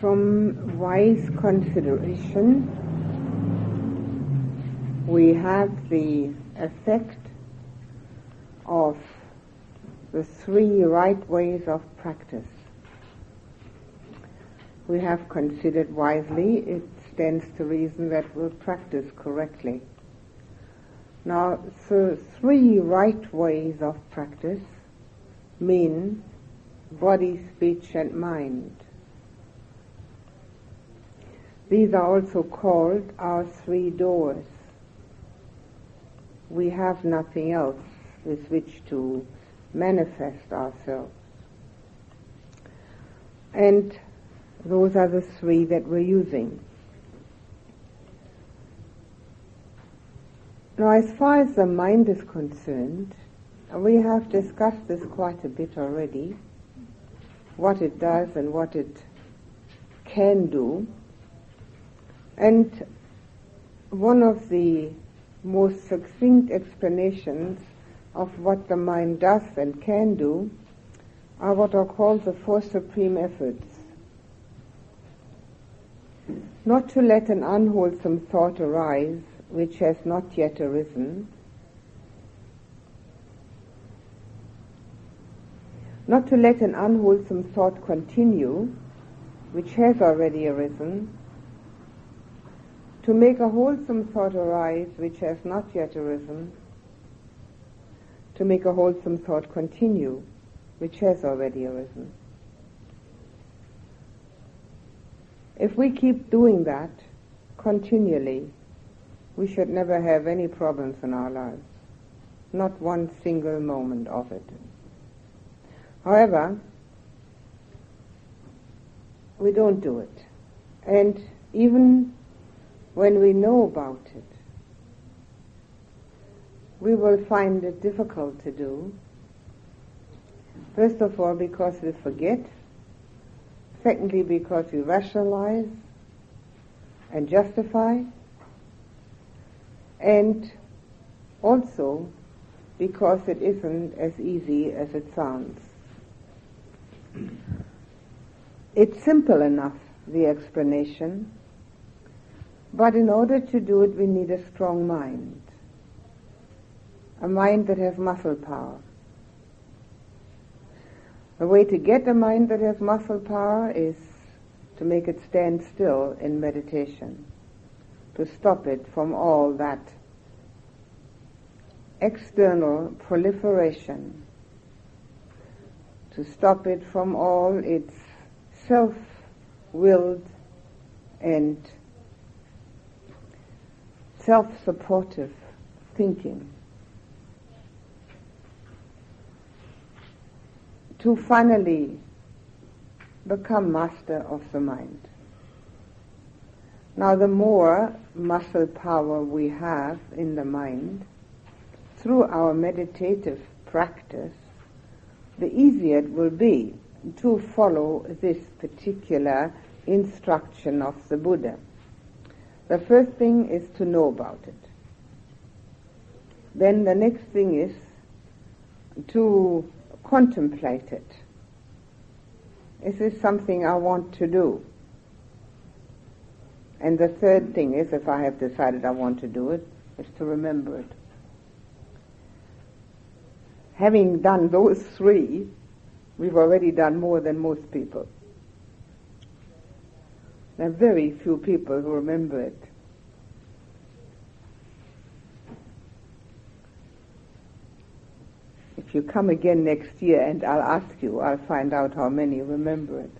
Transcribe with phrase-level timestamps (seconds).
[0.00, 2.66] from wise consideration,
[5.06, 7.18] we have the effect
[8.66, 8.96] of
[10.12, 12.46] the three right ways of practice.
[14.86, 19.82] We have considered wisely, it stands to reason that we'll practice correctly.
[21.24, 21.58] Now,
[21.88, 24.62] the three right ways of practice
[25.58, 26.22] mean
[26.92, 28.76] body, speech, and mind.
[31.68, 34.46] These are also called our three doors.
[36.48, 37.80] We have nothing else
[38.24, 39.26] with which to
[39.74, 41.12] manifest ourselves.
[43.52, 43.98] And
[44.64, 46.58] those are the three that we're using.
[50.78, 53.14] Now, as far as the mind is concerned,
[53.74, 56.36] we have discussed this quite a bit already,
[57.56, 59.02] what it does and what it
[60.04, 60.86] can do.
[62.38, 62.86] And
[63.90, 64.90] one of the
[65.42, 67.60] most succinct explanations
[68.14, 70.48] of what the mind does and can do
[71.40, 73.66] are what are called the four supreme efforts.
[76.64, 81.26] Not to let an unwholesome thought arise which has not yet arisen,
[86.06, 88.72] not to let an unwholesome thought continue
[89.52, 91.17] which has already arisen,
[93.08, 96.52] to make a wholesome thought arise which has not yet arisen,
[98.34, 100.22] to make a wholesome thought continue
[100.78, 102.12] which has already arisen.
[105.56, 106.90] If we keep doing that
[107.56, 108.52] continually,
[109.36, 111.64] we should never have any problems in our lives.
[112.52, 114.44] Not one single moment of it.
[116.04, 116.60] However,
[119.38, 120.24] we don't do it.
[120.86, 121.18] And
[121.54, 122.12] even
[122.98, 124.24] when we know about it,
[126.80, 128.92] we will find it difficult to do.
[130.74, 132.40] First of all, because we forget.
[133.84, 135.68] Secondly, because we rationalize
[137.12, 138.02] and justify.
[140.00, 140.50] And
[141.40, 142.08] also
[142.78, 145.60] because it isn't as easy as it sounds.
[148.74, 149.78] It's simple enough,
[150.08, 151.30] the explanation,
[152.72, 155.40] but in order to do it, we need a strong mind.
[157.22, 158.78] A mind that has muscle power.
[161.40, 163.96] A way to get a mind that has muscle power is
[164.76, 167.24] to make it stand still in meditation,
[168.14, 169.80] to stop it from all that
[172.00, 174.22] external proliferation,
[176.12, 177.94] to stop it from all its
[178.68, 180.24] self-willed
[181.20, 181.58] and
[184.28, 185.32] self-supportive
[185.96, 186.46] thinking.
[190.98, 191.98] To finally
[193.26, 195.00] become master of the mind.
[196.94, 201.06] Now the more muscle power we have in the mind,
[201.96, 204.36] through our meditative practice,
[205.38, 206.74] the easier it will be
[207.22, 209.54] to follow this particular
[209.86, 211.56] instruction of the Buddha.
[212.68, 214.54] The first thing is to know about it.
[216.54, 217.72] Then the next thing is
[219.08, 219.70] to
[220.04, 221.16] contemplate it.
[222.84, 224.64] Is this something I want to do?
[226.80, 229.66] And the third thing is, if I have decided I want to do it,
[229.98, 230.92] is to remember it.
[233.74, 235.48] Having done those three,
[236.18, 238.08] we've already done more than most people.
[240.58, 242.62] There are very few people who remember it.
[248.76, 252.42] If you come again next year and I'll ask you, I'll find out how many
[252.42, 253.10] remember it.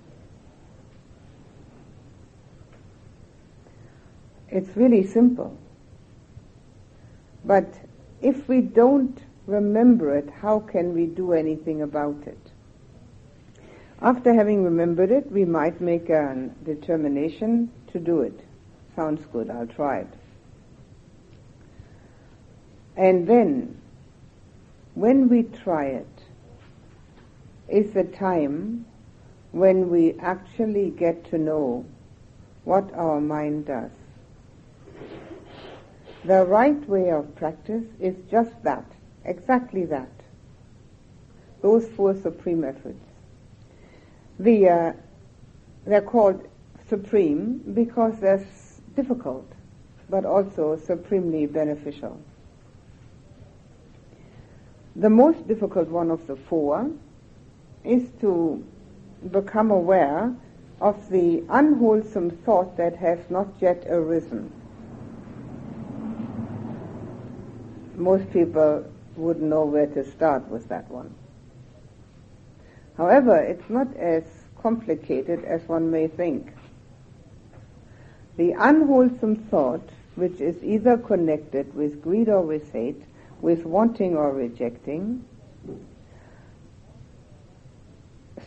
[4.50, 5.56] It's really simple.
[7.44, 7.72] But
[8.20, 12.47] if we don't remember it, how can we do anything about it?
[14.00, 18.40] After having remembered it, we might make a determination to do it.
[18.94, 20.14] Sounds good, I'll try it.
[22.96, 23.80] And then,
[24.94, 26.06] when we try it,
[27.68, 28.86] is the time
[29.52, 31.84] when we actually get to know
[32.64, 33.90] what our mind does.
[36.24, 38.84] The right way of practice is just that,
[39.24, 40.10] exactly that.
[41.62, 43.07] Those four supreme efforts.
[44.38, 44.92] The, uh,
[45.84, 46.46] they're called
[46.88, 48.44] supreme because they're
[48.94, 49.46] difficult,
[50.08, 52.20] but also supremely beneficial.
[54.96, 56.90] The most difficult one of the four
[57.84, 58.64] is to
[59.30, 60.34] become aware
[60.80, 64.52] of the unwholesome thought that has not yet arisen.
[67.96, 68.84] Most people
[69.16, 71.14] would know where to start with that one.
[72.98, 74.24] However, it's not as
[74.60, 76.52] complicated as one may think.
[78.36, 83.00] The unwholesome thought, which is either connected with greed or with hate,
[83.40, 85.24] with wanting or rejecting,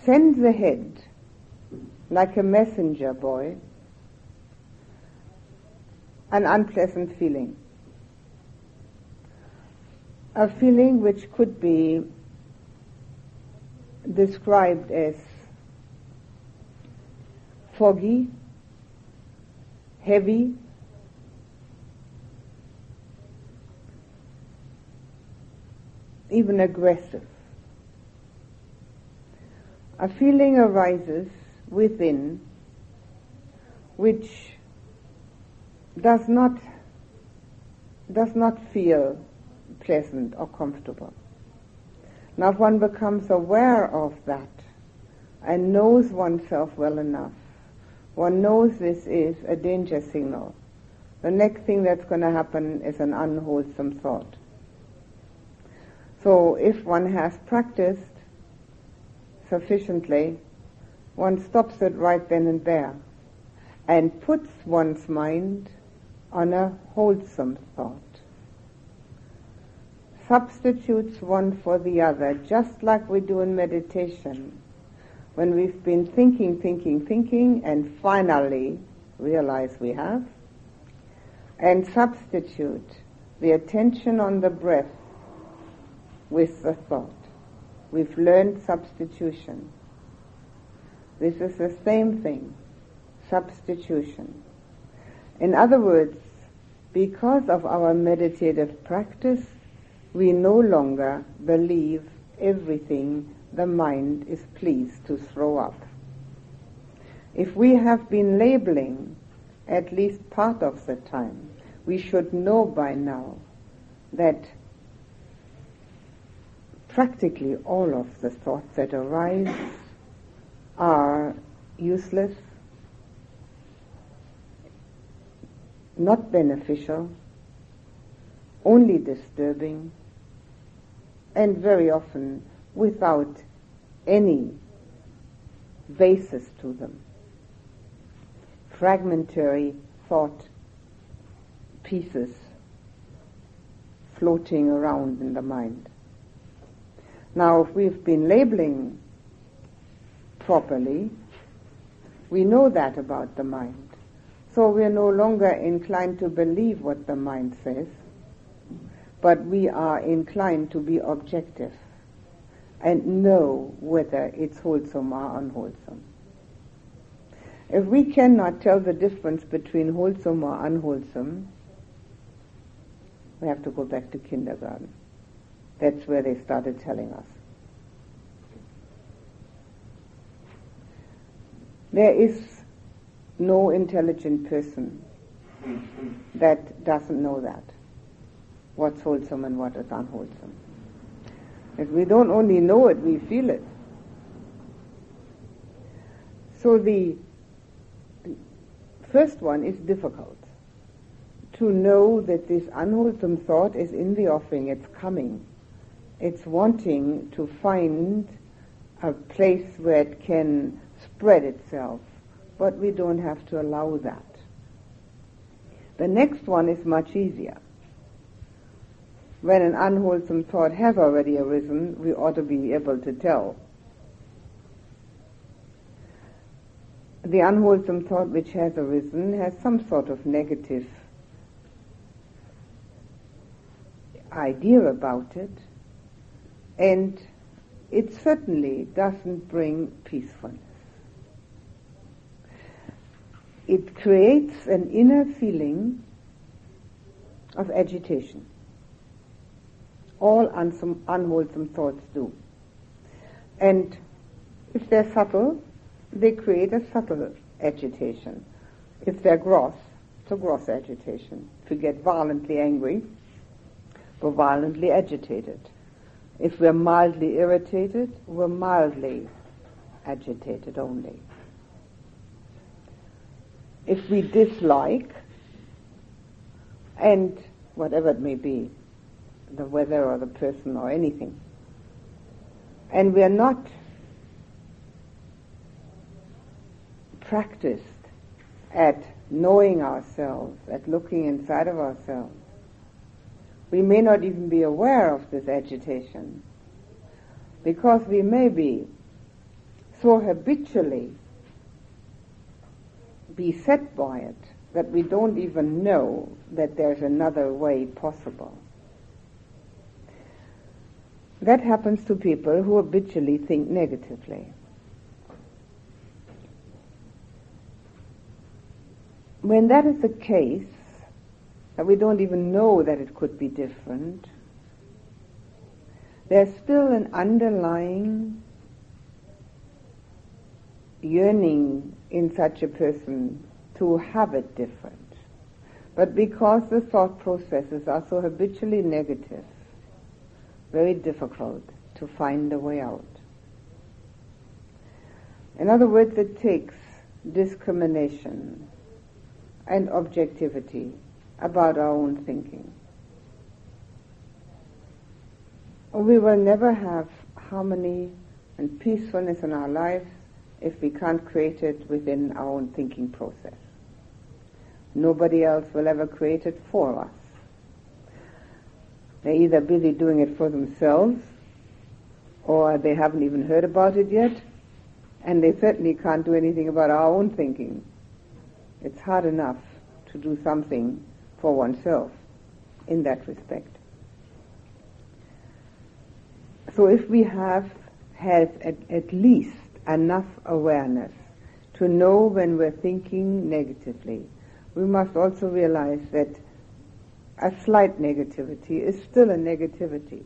[0.03, 1.01] sends ahead
[2.09, 3.55] like a messenger boy
[6.31, 7.55] an unpleasant feeling.
[10.35, 12.03] A feeling which could be
[14.09, 15.15] described as
[17.73, 18.27] foggy,
[20.01, 20.53] heavy,
[26.29, 27.25] even aggressive.
[29.99, 31.27] A feeling arises
[31.69, 32.41] within
[33.97, 34.53] which
[35.99, 36.57] does not
[38.11, 39.23] does not feel
[39.79, 41.13] pleasant or comfortable.
[42.37, 44.49] Now if one becomes aware of that
[45.43, 47.33] and knows oneself well enough,
[48.15, 50.55] one knows this is a danger signal.
[51.21, 54.35] The next thing that's going to happen is an unwholesome thought.
[56.23, 58.01] So if one has practiced
[59.49, 60.39] sufficiently,
[61.15, 62.95] one stops it right then and there
[63.87, 65.69] and puts one's mind
[66.31, 68.10] on a wholesome thought.
[70.31, 74.57] Substitutes one for the other, just like we do in meditation
[75.35, 78.79] when we've been thinking, thinking, thinking, and finally
[79.19, 80.25] realize we have,
[81.59, 82.89] and substitute
[83.41, 84.95] the attention on the breath
[86.29, 87.11] with the thought.
[87.91, 89.69] We've learned substitution.
[91.19, 92.53] This is the same thing,
[93.29, 94.41] substitution.
[95.41, 96.17] In other words,
[96.93, 99.45] because of our meditative practice,
[100.13, 102.09] we no longer believe
[102.39, 105.75] everything the mind is pleased to throw up.
[107.33, 109.15] If we have been labeling
[109.67, 111.49] at least part of the time,
[111.85, 113.37] we should know by now
[114.13, 114.45] that
[116.89, 119.55] practically all of the thoughts that arise
[120.77, 121.33] are
[121.77, 122.35] useless,
[125.97, 127.09] not beneficial,
[128.65, 129.91] only disturbing,
[131.35, 132.43] and very often
[132.75, 133.43] without
[134.07, 134.51] any
[135.97, 136.99] basis to them.
[138.69, 139.75] Fragmentary
[140.07, 140.47] thought
[141.83, 142.33] pieces
[144.17, 145.89] floating around in the mind.
[147.33, 148.99] Now, if we've been labeling
[150.39, 151.09] properly,
[152.29, 153.89] we know that about the mind.
[154.53, 157.87] So we're no longer inclined to believe what the mind says,
[159.21, 161.73] but we are inclined to be objective
[162.81, 166.03] and know whether it's wholesome or unwholesome.
[167.69, 171.47] If we cannot tell the difference between wholesome or unwholesome,
[173.39, 174.91] we have to go back to kindergarten.
[175.79, 177.25] That's where they started telling us.
[181.93, 182.61] There is
[183.39, 185.03] no intelligent person
[186.35, 187.63] that doesn't know that.
[188.75, 190.55] What's wholesome and what is unwholesome.
[191.77, 193.63] If we don't only know it, we feel it.
[196.61, 197.15] So the
[199.11, 200.37] first one is difficult.
[201.53, 205.45] To know that this unwholesome thought is in the offing, it's coming.
[206.19, 208.27] It's wanting to find
[209.01, 211.99] a place where it can spread itself,
[212.57, 214.23] but we don't have to allow that.
[215.97, 217.57] The next one is much easier
[219.41, 223.55] when an unwholesome thought has already arisen, we ought to be able to tell.
[227.23, 230.87] The unwholesome thought which has arisen has some sort of negative
[234.31, 235.51] idea about it,
[236.77, 237.19] and
[237.89, 240.59] it certainly doesn't bring peacefulness.
[243.67, 246.03] It creates an inner feeling
[247.55, 248.45] of agitation
[250.21, 250.47] all
[251.07, 252.31] unwholesome thoughts do.
[253.59, 253.97] And
[254.73, 255.61] if they're subtle,
[256.13, 258.45] they create a subtle agitation.
[259.05, 259.73] If they're gross,
[260.21, 261.49] it's a gross agitation.
[261.63, 263.03] If we get violently angry,
[264.21, 265.59] we're violently agitated.
[266.39, 269.27] If we're mildly irritated, we're mildly
[270.05, 271.19] agitated only.
[273.87, 275.13] If we dislike,
[276.97, 277.41] and
[277.73, 278.69] whatever it may be,
[279.55, 281.39] the weather or the person or anything,
[282.91, 283.65] and we are not
[287.19, 287.83] practiced
[288.73, 292.35] at knowing ourselves, at looking inside of ourselves,
[293.71, 296.43] we may not even be aware of this agitation
[297.63, 298.85] because we may be
[300.01, 301.11] so habitually
[303.35, 304.35] beset by it
[304.73, 308.57] that we don't even know that there's another way possible.
[311.41, 314.53] That happens to people who habitually think negatively.
[319.41, 320.67] When that is the case,
[321.75, 324.27] that we don't even know that it could be different,
[326.29, 328.43] there's still an underlying
[331.01, 333.43] yearning in such a person
[333.75, 334.97] to have it different.
[335.95, 339.43] But because the thought processes are so habitually negative,
[340.71, 341.63] very difficult
[341.95, 343.05] to find a way out.
[345.59, 346.75] In other words, it takes
[347.31, 348.67] discrimination
[349.67, 350.93] and objectivity
[351.39, 352.71] about our own thinking.
[355.91, 358.11] We will never have harmony
[358.57, 360.09] and peacefulness in our lives
[360.61, 363.55] if we can't create it within our own thinking process.
[364.95, 367.20] Nobody else will ever create it for us.
[369.23, 371.21] They're either busy doing it for themselves
[372.43, 374.41] or they haven't even heard about it yet
[375.23, 377.83] and they certainly can't do anything about our own thinking.
[378.81, 379.57] It's hard enough
[380.11, 381.03] to do something
[381.39, 382.11] for oneself
[382.87, 383.77] in that respect.
[386.75, 387.69] So if we have
[388.15, 389.55] had at, at least
[389.87, 391.11] enough awareness
[391.75, 394.25] to know when we're thinking negatively,
[394.75, 396.29] we must also realize that
[397.41, 400.23] a slight negativity is still a negativity.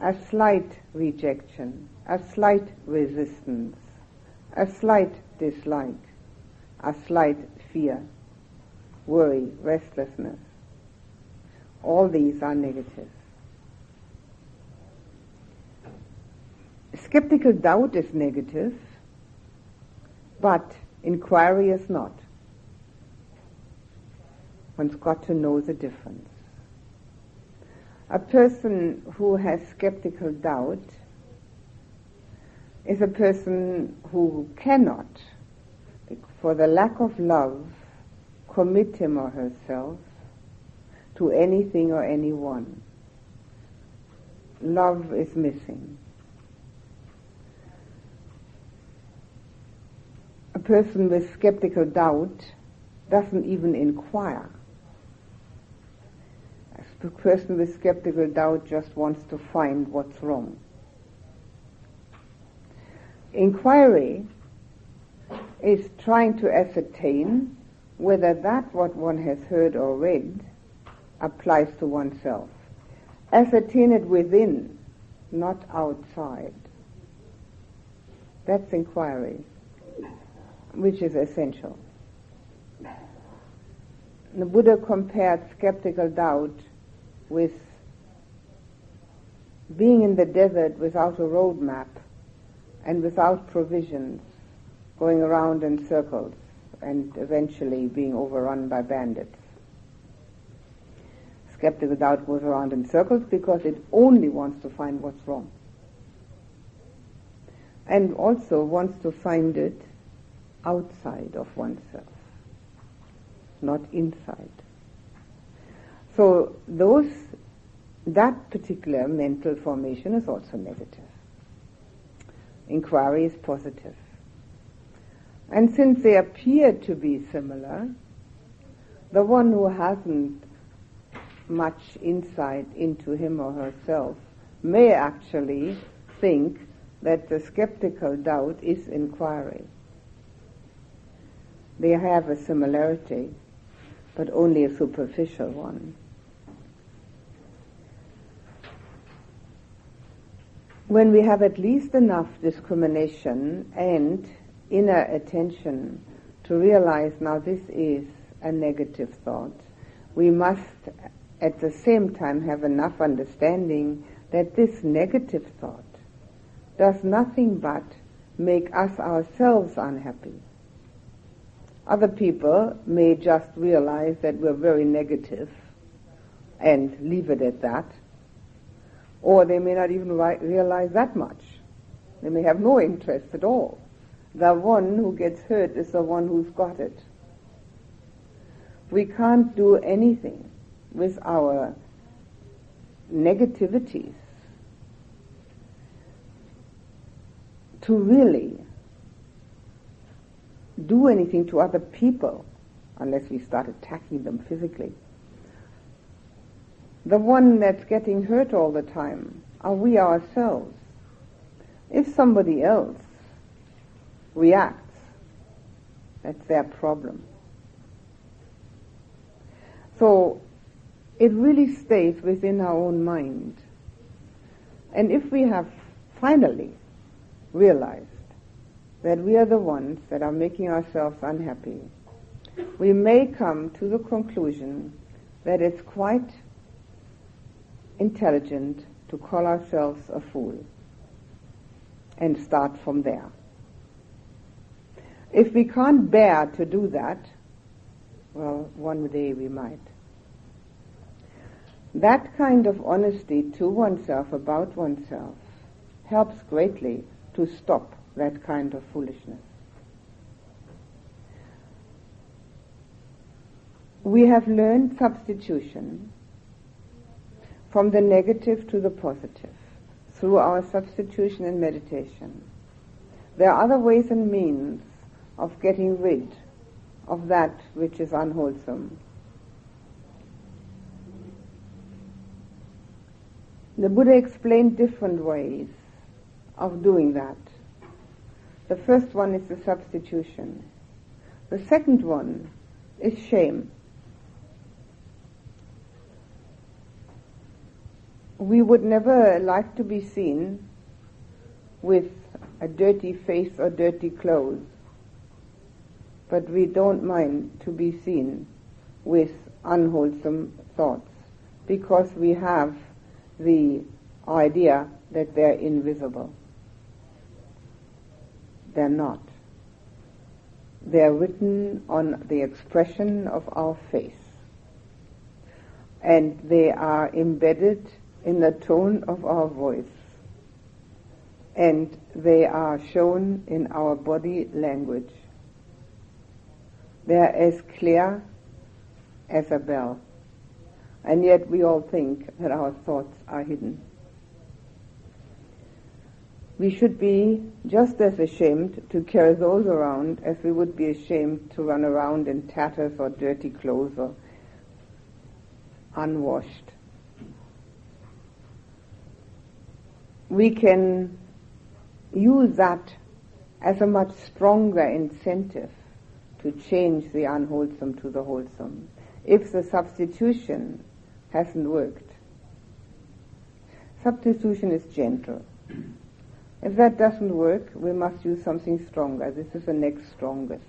[0.00, 3.76] A slight rejection, a slight resistance,
[4.56, 5.94] a slight dislike,
[6.80, 7.38] a slight
[7.72, 8.00] fear,
[9.06, 10.38] worry, restlessness.
[11.82, 13.08] All these are negative.
[16.94, 18.78] Skeptical doubt is negative,
[20.40, 22.12] but inquiry is not.
[24.76, 26.28] One's got to know the difference.
[28.10, 30.84] A person who has skeptical doubt
[32.84, 35.06] is a person who cannot,
[36.40, 37.66] for the lack of love,
[38.48, 39.98] commit him or herself
[41.16, 42.80] to anything or anyone.
[44.60, 45.98] Love is missing.
[50.54, 52.52] A person with skeptical doubt
[53.10, 54.50] doesn't even inquire.
[57.02, 60.56] A person with skeptical doubt just wants to find what's wrong.
[63.32, 64.26] Inquiry
[65.62, 67.56] is trying to ascertain
[67.98, 70.44] whether that what one has heard or read
[71.20, 72.48] applies to oneself.
[73.32, 74.78] Ascertain it within,
[75.32, 76.54] not outside.
[78.44, 79.44] That's inquiry
[80.76, 81.78] which is essential.
[84.36, 86.58] The Buddha compared skeptical doubt
[87.30, 87.52] with
[89.74, 91.88] being in the desert without a road map
[92.84, 94.20] and without provisions,
[94.98, 96.34] going around in circles
[96.82, 99.38] and eventually being overrun by bandits.
[101.54, 105.50] Skeptical doubt goes around in circles because it only wants to find what's wrong.
[107.86, 109.80] And also wants to find it
[110.64, 112.04] outside of oneself,
[113.62, 114.50] not inside.
[116.16, 117.10] So those,
[118.06, 121.04] that particular mental formation is also negative.
[122.68, 123.94] Inquiry is positive.
[125.50, 127.88] And since they appear to be similar,
[129.12, 130.42] the one who hasn't
[131.48, 134.16] much insight into him or herself
[134.62, 135.76] may actually
[136.20, 136.58] think
[137.02, 139.62] that the skeptical doubt is inquiry.
[141.78, 143.30] They have a similarity,
[144.16, 145.94] but only a superficial one.
[150.88, 154.26] when we have at least enough discrimination and
[154.70, 156.00] inner attention
[156.44, 158.06] to realize now this is
[158.42, 159.52] a negative thought,
[160.14, 160.62] we must
[161.40, 165.82] at the same time have enough understanding that this negative thought
[166.78, 167.84] does nothing but
[168.38, 170.34] make us ourselves unhappy.
[171.86, 175.48] Other people may just realize that we're very negative
[176.58, 177.84] and leave it at that,
[179.22, 181.40] or they may not even realize that much.
[182.22, 183.78] They may have no interest at all.
[184.34, 186.98] The one who gets hurt is the one who's got it.
[188.90, 190.50] We can't do anything
[190.92, 191.74] with our
[193.12, 194.14] negativities
[197.82, 198.65] to really
[200.84, 202.44] do anything to other people
[202.98, 204.92] unless we start attacking them physically.
[207.04, 210.74] The one that's getting hurt all the time are we ourselves.
[211.90, 212.98] If somebody else
[214.34, 214.98] reacts,
[216.22, 217.22] that's their problem.
[219.98, 220.40] So
[221.18, 223.56] it really stays within our own mind.
[224.92, 225.68] And if we have
[226.20, 226.72] finally
[227.52, 228.15] realized
[229.06, 231.80] that we are the ones that are making ourselves unhappy,
[232.80, 234.92] we may come to the conclusion
[235.44, 236.28] that it's quite
[238.00, 240.58] intelligent to call ourselves a fool
[242.18, 243.30] and start from there.
[245.32, 247.28] If we can't bear to do that,
[248.34, 249.86] well, one day we might.
[251.94, 255.36] That kind of honesty to oneself about oneself
[256.06, 259.40] helps greatly to stop that kind of foolishness.
[264.02, 266.12] We have learned substitution
[267.70, 269.50] from the negative to the positive
[270.12, 272.42] through our substitution and meditation.
[273.36, 274.82] There are other ways and means
[275.38, 276.34] of getting rid
[277.06, 278.98] of that which is unwholesome.
[283.78, 285.68] The Buddha explained different ways
[286.56, 287.36] of doing that.
[288.68, 290.64] The first one is the substitution.
[291.50, 292.50] The second one
[293.00, 293.70] is shame.
[298.38, 300.68] We would never like to be seen
[301.82, 302.10] with
[302.60, 304.66] a dirty face or dirty clothes,
[306.28, 308.46] but we don't mind to be seen
[309.04, 309.30] with
[309.64, 311.10] unwholesome thoughts
[311.66, 312.76] because we have
[313.38, 313.82] the
[314.26, 316.32] idea that they're invisible.
[318.76, 319.26] They're not.
[320.82, 324.12] They're written on the expression of our face.
[326.02, 327.88] And they are embedded
[328.26, 329.96] in the tone of our voice.
[331.56, 335.10] And they are shown in our body language.
[337.06, 338.22] They're as clear
[339.30, 339.98] as a bell.
[341.02, 343.80] And yet we all think that our thoughts are hidden.
[346.58, 351.50] We should be just as ashamed to carry those around as we would be ashamed
[351.54, 354.14] to run around in tatters or dirty clothes or
[355.94, 356.72] unwashed.
[360.30, 361.18] We can
[362.14, 362.94] use that
[363.60, 365.70] as a much stronger incentive
[366.42, 368.88] to change the unwholesome to the wholesome.
[369.24, 370.82] If the substitution
[371.30, 372.10] hasn't worked.
[374.02, 375.44] Substitution is gentle.
[376.66, 379.30] If that doesn't work, we must use something stronger.
[379.30, 380.64] This is the next strongest.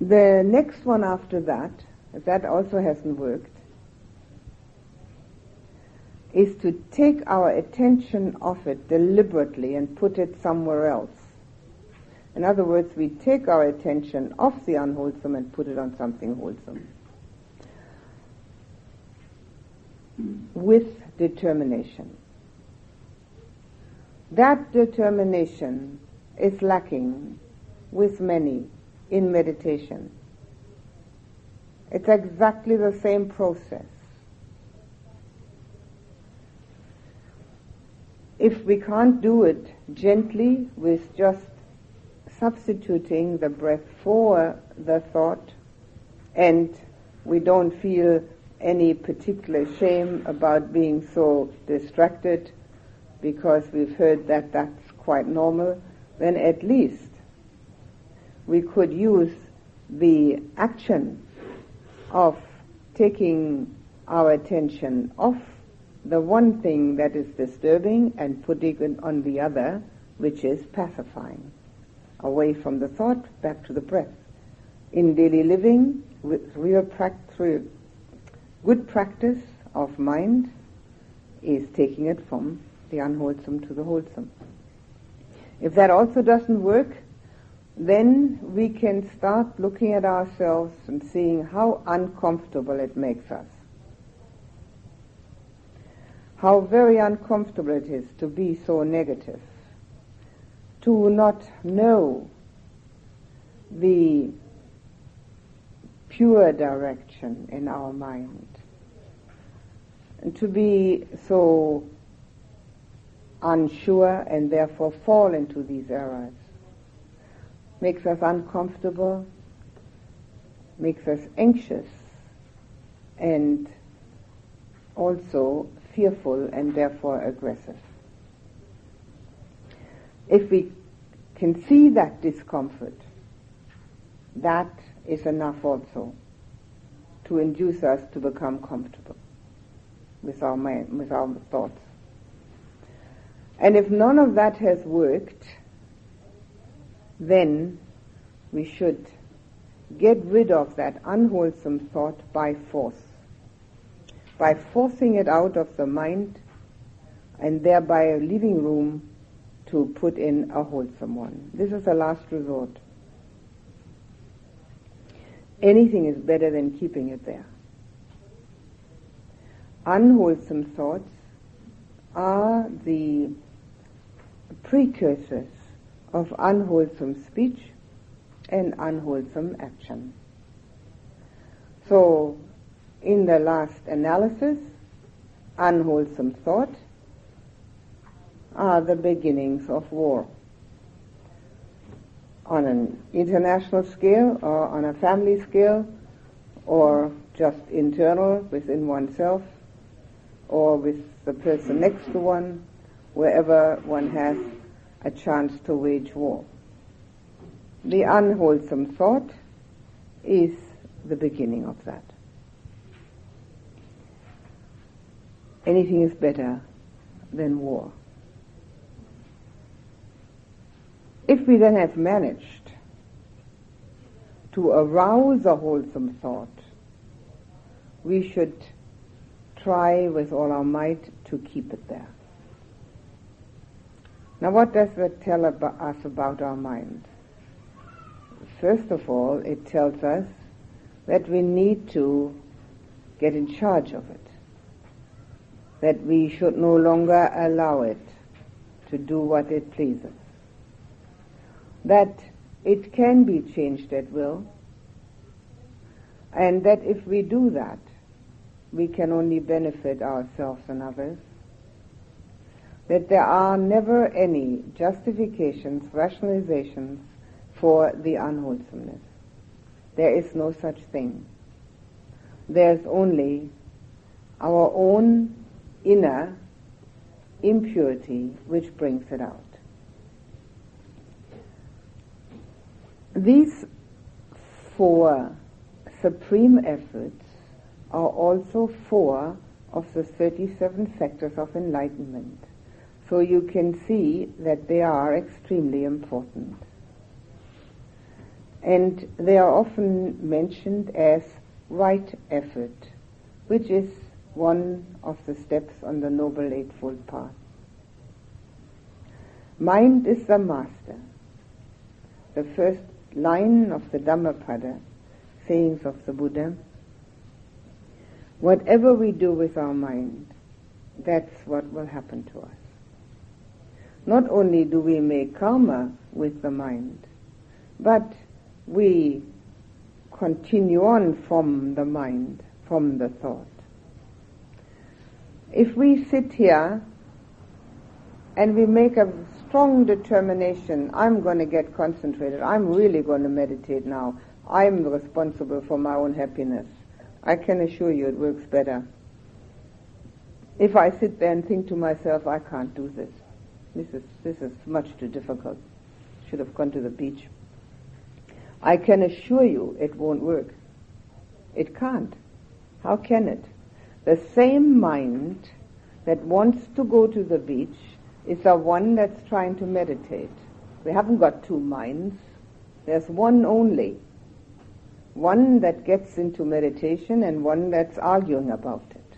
[0.00, 1.70] The next one after that,
[2.12, 3.56] if that also hasn't worked,
[6.32, 11.28] is to take our attention off it deliberately and put it somewhere else.
[12.34, 16.34] In other words, we take our attention off the unwholesome and put it on something
[16.34, 16.88] wholesome.
[20.54, 22.16] With determination.
[24.30, 25.98] That determination
[26.38, 27.38] is lacking
[27.92, 28.66] with many
[29.10, 30.10] in meditation.
[31.90, 33.84] It's exactly the same process.
[38.38, 41.46] If we can't do it gently with just
[42.38, 45.52] substituting the breath for the thought
[46.34, 46.76] and
[47.24, 48.22] we don't feel
[48.64, 52.50] any particular shame about being so distracted
[53.20, 55.80] because we've heard that that's quite normal,
[56.18, 57.10] then at least
[58.46, 59.32] we could use
[59.90, 61.22] the action
[62.10, 62.36] of
[62.94, 63.74] taking
[64.08, 65.40] our attention off
[66.04, 69.82] the one thing that is disturbing and putting it on the other,
[70.18, 71.50] which is pacifying.
[72.20, 74.14] Away from the thought, back to the breath.
[74.92, 77.62] In daily living, with real practice,
[78.64, 79.42] good practice
[79.74, 80.52] of mind
[81.42, 84.30] is taking it from the unwholesome to the wholesome.
[85.60, 86.96] If that also doesn't work,
[87.76, 93.46] then we can start looking at ourselves and seeing how uncomfortable it makes us
[96.44, 99.40] how very uncomfortable it is to be so negative,
[100.82, 102.28] to not know
[103.70, 104.30] the
[106.10, 108.46] pure direction in our mind,
[110.32, 111.84] to be so
[113.42, 116.32] unsure and therefore fall into these errors.
[117.80, 119.26] Makes us uncomfortable,
[120.78, 121.86] makes us anxious,
[123.18, 123.68] and
[124.96, 127.76] also fearful and therefore aggressive.
[130.28, 130.72] If we
[131.34, 132.98] can see that discomfort,
[134.36, 134.72] that
[135.06, 136.14] is enough also
[137.26, 139.16] to induce us to become comfortable
[140.24, 141.80] with our mind, with our thoughts.
[143.58, 145.46] And if none of that has worked,
[147.20, 147.78] then
[148.52, 149.06] we should
[149.98, 153.00] get rid of that unwholesome thought by force
[154.38, 156.38] by forcing it out of the mind
[157.38, 159.08] and thereby leaving room
[159.66, 161.50] to put in a wholesome one.
[161.54, 162.70] This is a last resort.
[165.62, 167.46] Anything is better than keeping it there.
[169.86, 171.08] Unwholesome thoughts
[172.14, 173.30] are the
[174.62, 175.48] precursors
[176.12, 177.58] of unwholesome speech
[178.48, 180.14] and unwholesome action.
[181.88, 182.38] So
[183.02, 184.58] in the last analysis,
[185.58, 186.74] unwholesome thought
[188.54, 190.26] are the beginnings of war.
[192.46, 195.86] On an international scale or on a family scale
[196.66, 199.42] or just internal within oneself
[200.48, 202.64] or with the person next to one,
[203.14, 204.36] wherever one has
[205.02, 206.44] a chance to wage war.
[207.84, 209.30] The unwholesome thought
[210.22, 210.56] is
[211.04, 212.04] the beginning of that.
[215.66, 216.60] anything is better
[217.32, 217.92] than war.
[221.26, 222.72] If we then have managed
[224.52, 226.48] to arouse a wholesome thought,
[228.04, 228.54] we should
[229.64, 232.08] try with all our might to keep it there.
[234.40, 237.04] Now what does that tell us about our mind?
[238.60, 240.26] First of all, it tells us
[241.06, 242.34] that we need to
[243.18, 244.24] get in charge of it
[245.84, 248.00] that we should no longer allow it
[248.88, 250.14] to do what it pleases.
[251.84, 252.24] That
[252.64, 254.46] it can be changed at will,
[256.32, 257.78] and that if we do that,
[258.74, 261.18] we can only benefit ourselves and others.
[262.88, 266.98] That there are never any justifications, rationalizations
[267.54, 269.00] for the unwholesomeness.
[269.96, 271.24] There is no such thing.
[272.48, 273.50] There's only
[274.40, 275.34] our own
[275.84, 276.36] inner
[277.42, 279.40] impurity which brings it out.
[283.14, 283.64] These
[284.76, 285.36] four
[286.02, 287.23] supreme efforts
[287.94, 289.36] are also four
[289.72, 292.42] of the 37 factors of enlightenment.
[293.08, 296.56] So you can see that they are extremely important.
[298.64, 301.22] And they are often mentioned as
[301.70, 302.88] right effort,
[303.46, 303.88] which is
[304.34, 307.30] one of the steps on the Noble Eightfold Path.
[309.60, 310.98] Mind is the master.
[312.34, 312.82] The first
[313.14, 314.80] line of the Dhammapada,
[315.46, 316.56] sayings of the Buddha,
[318.40, 320.26] whatever we do with our mind,
[320.98, 322.56] that's what will happen to us.
[324.06, 327.06] Not only do we make karma with the mind,
[327.80, 328.12] but
[328.66, 329.22] we
[330.12, 333.46] continue on from the mind, from the thought
[335.54, 336.82] if we sit here
[338.36, 339.10] and we make a
[339.46, 344.18] strong determination, I'm going to get concentrated, I'm really going to meditate now,
[344.50, 346.66] I'm responsible for my own happiness,
[347.24, 348.86] I can assure you it works better.
[350.58, 353.10] If I sit there and think to myself, I can't do this,
[353.74, 355.58] this is, this is much too difficult,
[356.28, 357.24] should have gone to the beach.
[358.62, 360.54] I can assure you it won't work.
[361.54, 362.14] It can't.
[362.82, 363.44] How can it?
[364.04, 365.48] The same mind
[366.04, 367.76] that wants to go to the beach
[368.26, 370.30] is the one that's trying to meditate.
[370.84, 372.20] We haven't got two minds.
[372.84, 373.98] There's one only.
[375.14, 379.16] One that gets into meditation and one that's arguing about it.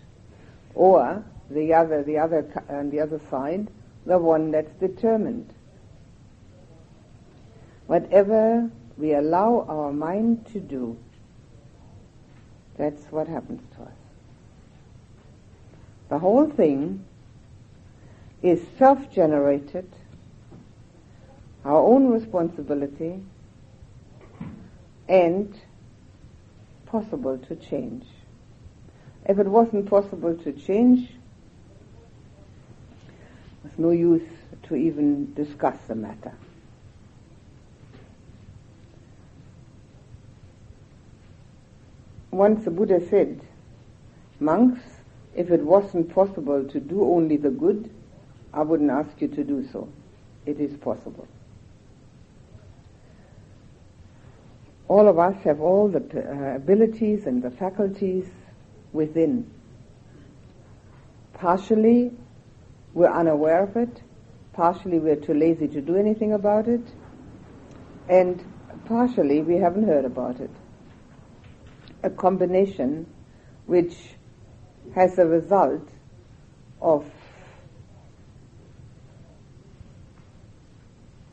[0.75, 3.67] Or the other, the other, on uh, the other side,
[4.05, 5.53] the one that's determined.
[7.87, 10.97] Whatever we allow our mind to do,
[12.77, 13.91] that's what happens to us.
[16.09, 17.03] The whole thing
[18.41, 19.89] is self-generated,
[21.65, 23.21] our own responsibility,
[25.09, 25.53] and
[26.87, 28.05] possible to change.
[29.25, 31.11] If it wasn't possible to change,
[33.63, 34.27] there's no use
[34.63, 36.33] to even discuss the matter.
[42.31, 43.41] Once the Buddha said,
[44.39, 44.81] monks,
[45.35, 47.89] if it wasn't possible to do only the good,
[48.53, 49.89] I wouldn't ask you to do so.
[50.45, 51.27] It is possible.
[54.87, 58.29] All of us have all the uh, abilities and the faculties
[58.93, 59.51] within.
[61.33, 62.11] Partially,
[62.93, 64.01] we're unaware of it.
[64.53, 66.81] Partially, we're too lazy to do anything about it.
[68.09, 68.43] And
[68.85, 70.49] partially, we haven't heard about it.
[72.03, 73.05] A combination
[73.65, 73.95] which
[74.95, 75.89] has a result
[76.81, 77.05] of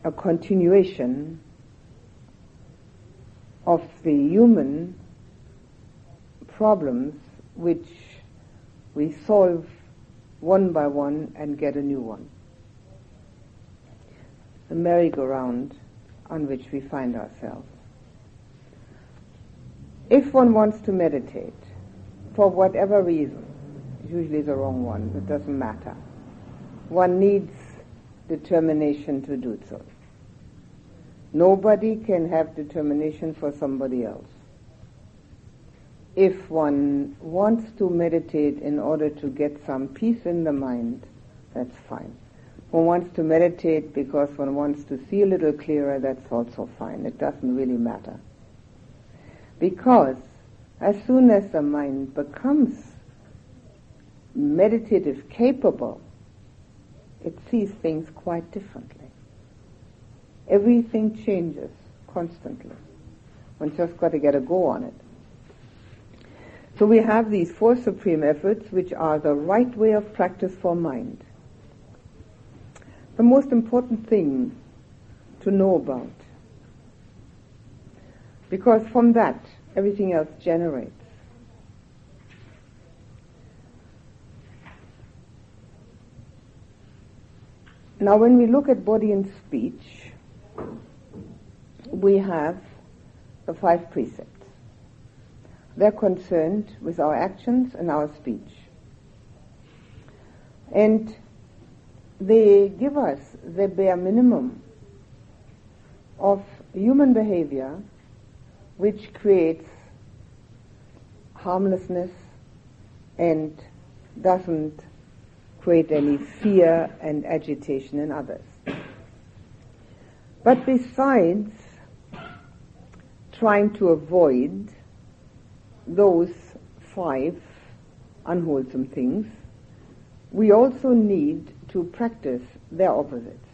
[0.02, 1.40] a continuation
[3.66, 4.98] of the human
[6.48, 7.14] problems
[7.54, 7.86] which
[8.94, 9.66] we solve
[10.40, 12.28] one by one and get a new one.
[14.68, 15.78] The merry-go-round
[16.30, 17.68] on which we find ourselves.
[20.10, 21.54] If one wants to meditate,
[22.34, 23.44] for whatever reason,
[24.08, 25.96] usually the wrong one, it doesn't matter,
[26.88, 27.52] one needs
[28.28, 29.80] determination to do so.
[31.34, 34.28] Nobody can have determination for somebody else.
[36.14, 41.02] If one wants to meditate in order to get some peace in the mind,
[41.52, 42.16] that's fine.
[42.70, 47.04] One wants to meditate because one wants to see a little clearer, that's also fine.
[47.04, 48.20] It doesn't really matter.
[49.58, 50.16] Because
[50.80, 52.92] as soon as the mind becomes
[54.36, 56.00] meditative capable,
[57.24, 59.03] it sees things quite differently.
[60.48, 61.70] Everything changes
[62.12, 62.76] constantly.
[63.58, 64.94] One just got to get a go on it.
[66.78, 70.74] So we have these four supreme efforts which are the right way of practice for
[70.74, 71.22] mind.
[73.16, 74.56] The most important thing
[75.42, 76.10] to know about.
[78.50, 79.44] Because from that,
[79.76, 80.90] everything else generates.
[88.00, 90.03] Now when we look at body and speech,
[91.86, 92.56] we have
[93.46, 94.30] the five precepts.
[95.76, 98.52] They're concerned with our actions and our speech.
[100.72, 101.14] And
[102.20, 104.62] they give us the bare minimum
[106.18, 107.82] of human behavior
[108.76, 109.68] which creates
[111.34, 112.10] harmlessness
[113.18, 113.56] and
[114.20, 114.80] doesn't
[115.60, 118.53] create any fear and agitation in others.
[120.44, 121.50] But besides
[123.32, 124.70] trying to avoid
[125.86, 126.34] those
[126.94, 127.40] five
[128.26, 129.26] unwholesome things,
[130.30, 133.48] we also need to practice their opposites.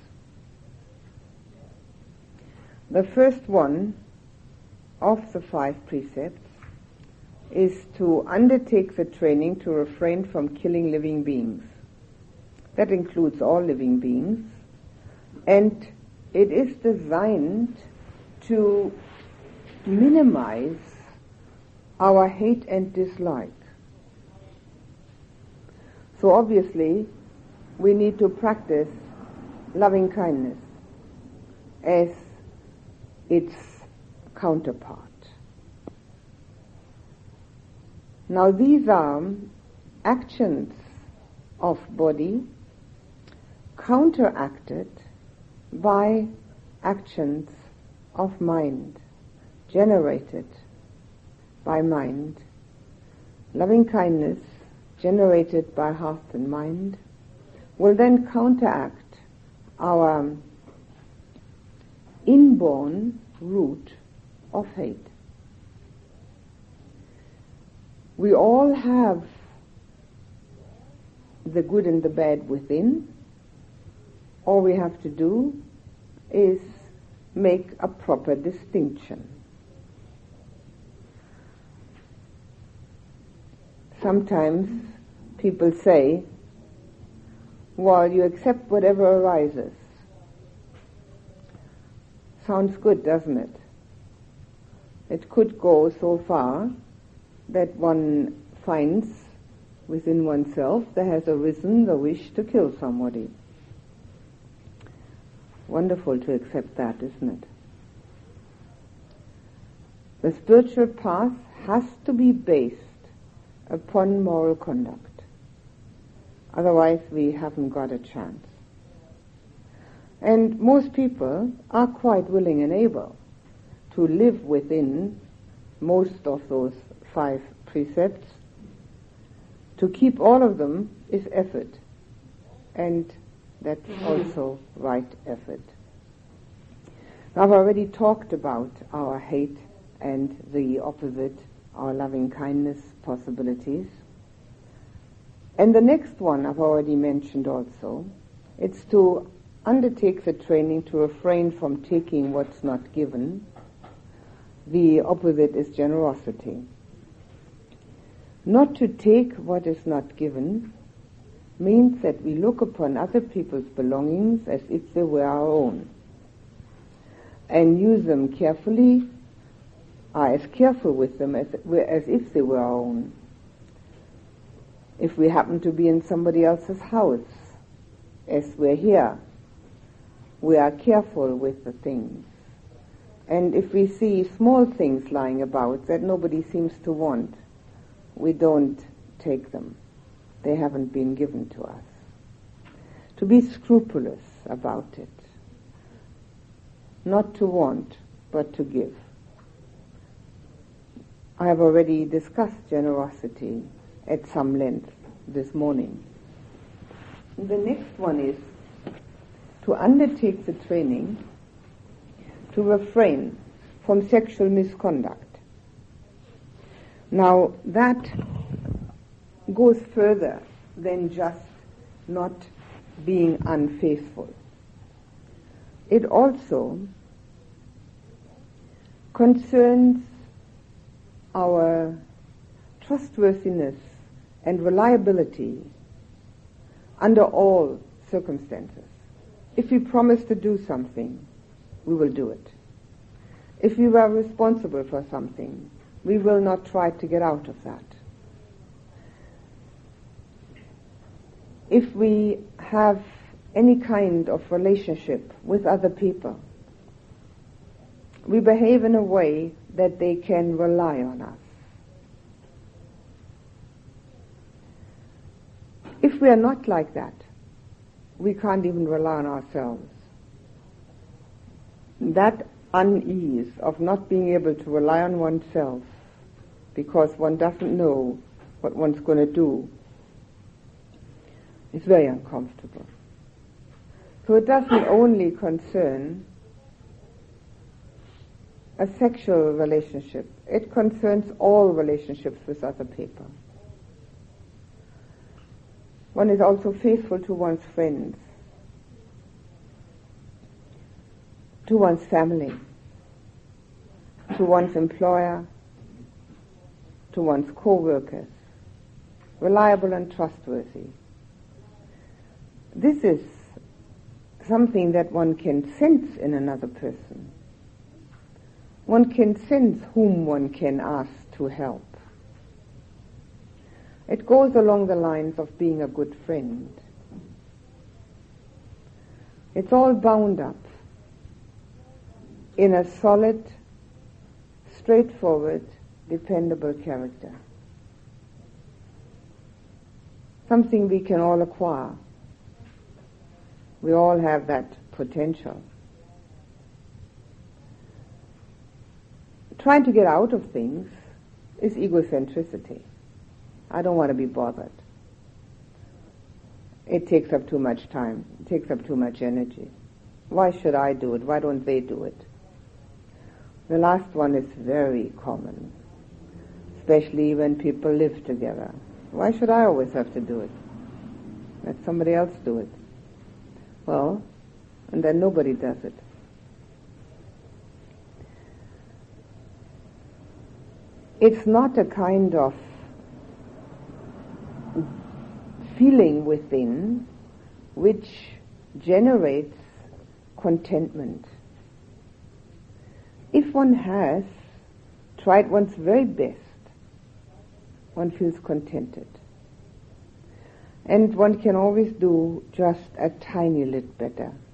[2.90, 3.94] The first one
[5.00, 6.48] of the five precepts
[7.52, 11.62] is to undertake the training to refrain from killing living beings.
[12.74, 14.44] That includes all living beings.
[15.46, 15.86] And
[16.32, 17.76] it is designed
[18.42, 18.92] to
[19.86, 20.78] minimize
[21.98, 23.52] our hate and dislike.
[26.20, 27.06] So obviously,
[27.78, 28.88] we need to practice
[29.74, 30.58] loving kindness
[31.82, 32.08] as
[33.28, 33.54] its
[34.34, 34.98] counterpart.
[38.28, 39.22] Now these are
[40.04, 40.72] actions
[41.58, 42.44] of body
[43.76, 44.88] counteracted
[45.72, 46.26] by
[46.82, 47.48] actions
[48.14, 48.98] of mind,
[49.72, 50.46] generated
[51.64, 52.36] by mind.
[53.54, 54.38] Loving kindness,
[55.00, 56.96] generated by heart and mind,
[57.78, 59.16] will then counteract
[59.78, 60.36] our
[62.26, 63.92] inborn root
[64.52, 65.06] of hate.
[68.16, 69.24] We all have
[71.46, 73.09] the good and the bad within.
[74.44, 75.62] All we have to do
[76.30, 76.60] is
[77.34, 79.28] make a proper distinction.
[84.00, 84.86] Sometimes
[85.38, 86.22] people say,
[87.76, 89.72] well, you accept whatever arises.
[92.46, 93.56] Sounds good, doesn't it?
[95.10, 96.70] It could go so far
[97.48, 99.08] that one finds
[99.88, 103.28] within oneself there has arisen the wish to kill somebody.
[105.70, 107.48] Wonderful to accept that, isn't it?
[110.20, 111.30] The spiritual path
[111.64, 112.76] has to be based
[113.68, 115.22] upon moral conduct.
[116.54, 118.44] Otherwise, we haven't got a chance.
[120.20, 123.14] And most people are quite willing and able
[123.94, 125.20] to live within
[125.80, 126.74] most of those
[127.14, 128.26] five precepts.
[129.76, 131.78] To keep all of them is effort.
[132.74, 133.10] And
[133.62, 135.60] that's also right effort.
[137.36, 139.58] I've already talked about our hate
[140.00, 141.38] and the opposite,
[141.74, 143.86] our loving kindness possibilities.
[145.58, 148.06] And the next one I've already mentioned also.
[148.58, 149.30] It's to
[149.66, 153.46] undertake the training to refrain from taking what's not given.
[154.66, 156.62] The opposite is generosity.
[158.44, 160.72] Not to take what is not given
[161.60, 165.88] means that we look upon other people's belongings as if they were our own
[167.50, 169.06] and use them carefully,
[170.14, 173.12] are as careful with them as, as if they were our own.
[174.98, 177.20] If we happen to be in somebody else's house,
[178.28, 179.18] as we're here,
[180.40, 182.24] we are careful with the things.
[183.28, 187.34] And if we see small things lying about that nobody seems to want,
[188.14, 188.78] we don't
[189.18, 189.76] take them.
[190.42, 191.82] They haven't been given to us.
[193.18, 195.08] To be scrupulous about it.
[197.04, 197.96] Not to want,
[198.30, 198.94] but to give.
[201.38, 203.62] I have already discussed generosity
[204.06, 204.92] at some length
[205.26, 206.02] this morning.
[207.38, 208.36] The next one is
[209.64, 211.22] to undertake the training
[212.52, 213.38] to refrain
[213.86, 215.38] from sexual misconduct.
[217.10, 218.10] Now, that
[219.54, 220.40] goes further
[220.76, 221.40] than just
[222.08, 222.32] not
[223.04, 224.32] being unfaithful.
[225.88, 226.78] It also
[229.12, 230.04] concerns
[231.34, 231.96] our
[232.80, 233.76] trustworthiness
[234.44, 235.62] and reliability
[237.00, 238.84] under all circumstances.
[239.56, 241.26] If we promise to do something,
[241.84, 242.46] we will do it.
[243.60, 245.70] If we are responsible for something,
[246.04, 247.84] we will not try to get out of that.
[251.70, 253.00] If we have
[253.54, 256.38] any kind of relationship with other people,
[258.26, 261.38] we behave in a way that they can rely on us.
[266.02, 267.14] If we are not like that,
[268.18, 269.88] we can't even rely on ourselves.
[272.00, 275.82] That unease of not being able to rely on oneself
[276.74, 278.18] because one doesn't know
[278.60, 279.68] what one's going to do
[281.72, 282.86] is very uncomfortable.
[284.26, 286.24] So it doesn't only concern
[288.78, 293.26] a sexual relationship, it concerns all relationships with other people.
[296.14, 298.16] One is also faithful to one's friends,
[301.66, 302.54] to one's family,
[304.36, 305.46] to one's employer,
[307.12, 308.28] to one's co-workers,
[309.40, 310.86] reliable and trustworthy.
[312.80, 313.20] This is
[314.48, 317.30] something that one can sense in another person.
[318.86, 321.84] One can sense whom one can ask to help.
[324.08, 326.72] It goes along the lines of being a good friend.
[329.54, 330.56] It's all bound up
[332.56, 333.44] in a solid,
[334.78, 335.66] straightforward,
[336.08, 337.34] dependable character.
[340.48, 341.94] Something we can all acquire.
[343.82, 345.62] We all have that potential.
[349.58, 350.90] Trying to get out of things
[351.60, 352.82] is egocentricity.
[353.70, 354.72] I don't want to be bothered.
[356.86, 358.24] It takes up too much time.
[358.40, 359.70] It takes up too much energy.
[360.28, 361.22] Why should I do it?
[361.22, 362.16] Why don't they do it?
[363.68, 365.70] The last one is very common,
[366.78, 368.74] especially when people live together.
[369.12, 370.50] Why should I always have to do it?
[371.64, 372.68] Let somebody else do it.
[373.90, 374.22] Well,
[374.92, 375.92] and then nobody does it.
[381.20, 382.54] It's not a kind of
[385.76, 387.08] feeling within
[387.74, 388.08] which
[388.78, 389.58] generates
[390.40, 391.24] contentment.
[393.32, 394.22] If one has
[395.18, 396.38] tried one's very best,
[397.94, 399.09] one feels contented.
[400.86, 404.32] And one can always do just a tiny little better.
[404.32, 404.50] Uh.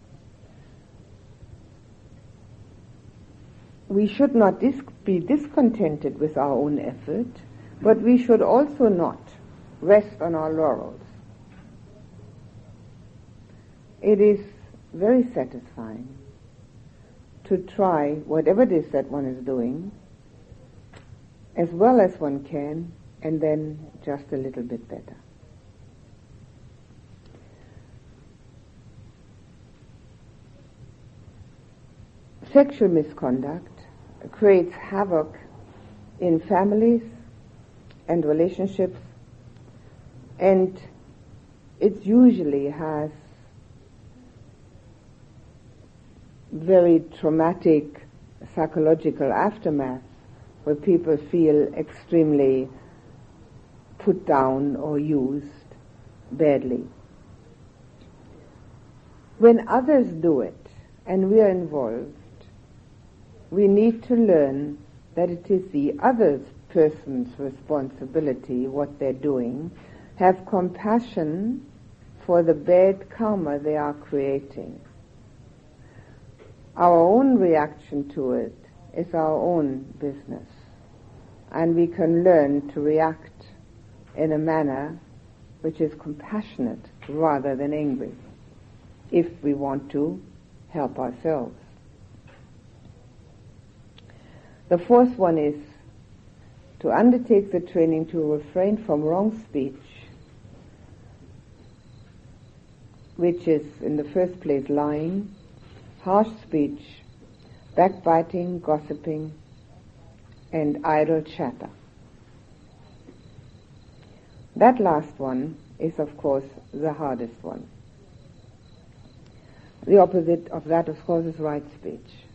[3.88, 7.28] We should not dis- be discontented with our own effort,
[7.80, 9.20] but we should also not
[9.80, 11.00] rest on our laurels.
[14.02, 14.40] It is
[14.92, 16.08] very satisfying
[17.44, 19.92] to try whatever it is that one is doing
[21.56, 25.16] as well as one can and then just a little bit better.
[32.52, 33.80] Sexual misconduct
[34.30, 35.36] creates havoc
[36.20, 37.02] in families
[38.08, 38.98] and relationships
[40.38, 40.80] and
[41.80, 43.10] it usually has
[46.52, 48.02] very traumatic
[48.54, 50.02] psychological aftermath
[50.64, 52.68] where people feel extremely
[53.98, 55.46] put down or used
[56.32, 56.84] badly.
[59.38, 60.66] When others do it
[61.06, 62.14] and we are involved,
[63.50, 64.78] we need to learn
[65.14, 66.40] that it is the other
[66.70, 69.70] person's responsibility what they're doing,
[70.16, 71.64] have compassion
[72.24, 74.80] for the bad karma they are creating.
[76.76, 78.54] Our own reaction to it
[78.94, 80.48] is our own business.
[81.52, 83.46] And we can learn to react
[84.16, 84.98] in a manner
[85.60, 88.12] which is compassionate rather than angry
[89.10, 90.20] if we want to
[90.70, 91.56] help ourselves.
[94.68, 95.54] The fourth one is
[96.80, 99.80] to undertake the training to refrain from wrong speech,
[103.16, 105.34] which is in the first place lying,
[106.02, 106.82] harsh speech,
[107.76, 109.32] backbiting, gossiping,
[110.52, 111.70] and idle chatter.
[114.56, 117.68] That last one is, of course, the hardest one.
[119.86, 122.25] The opposite of that, of course, is right speech.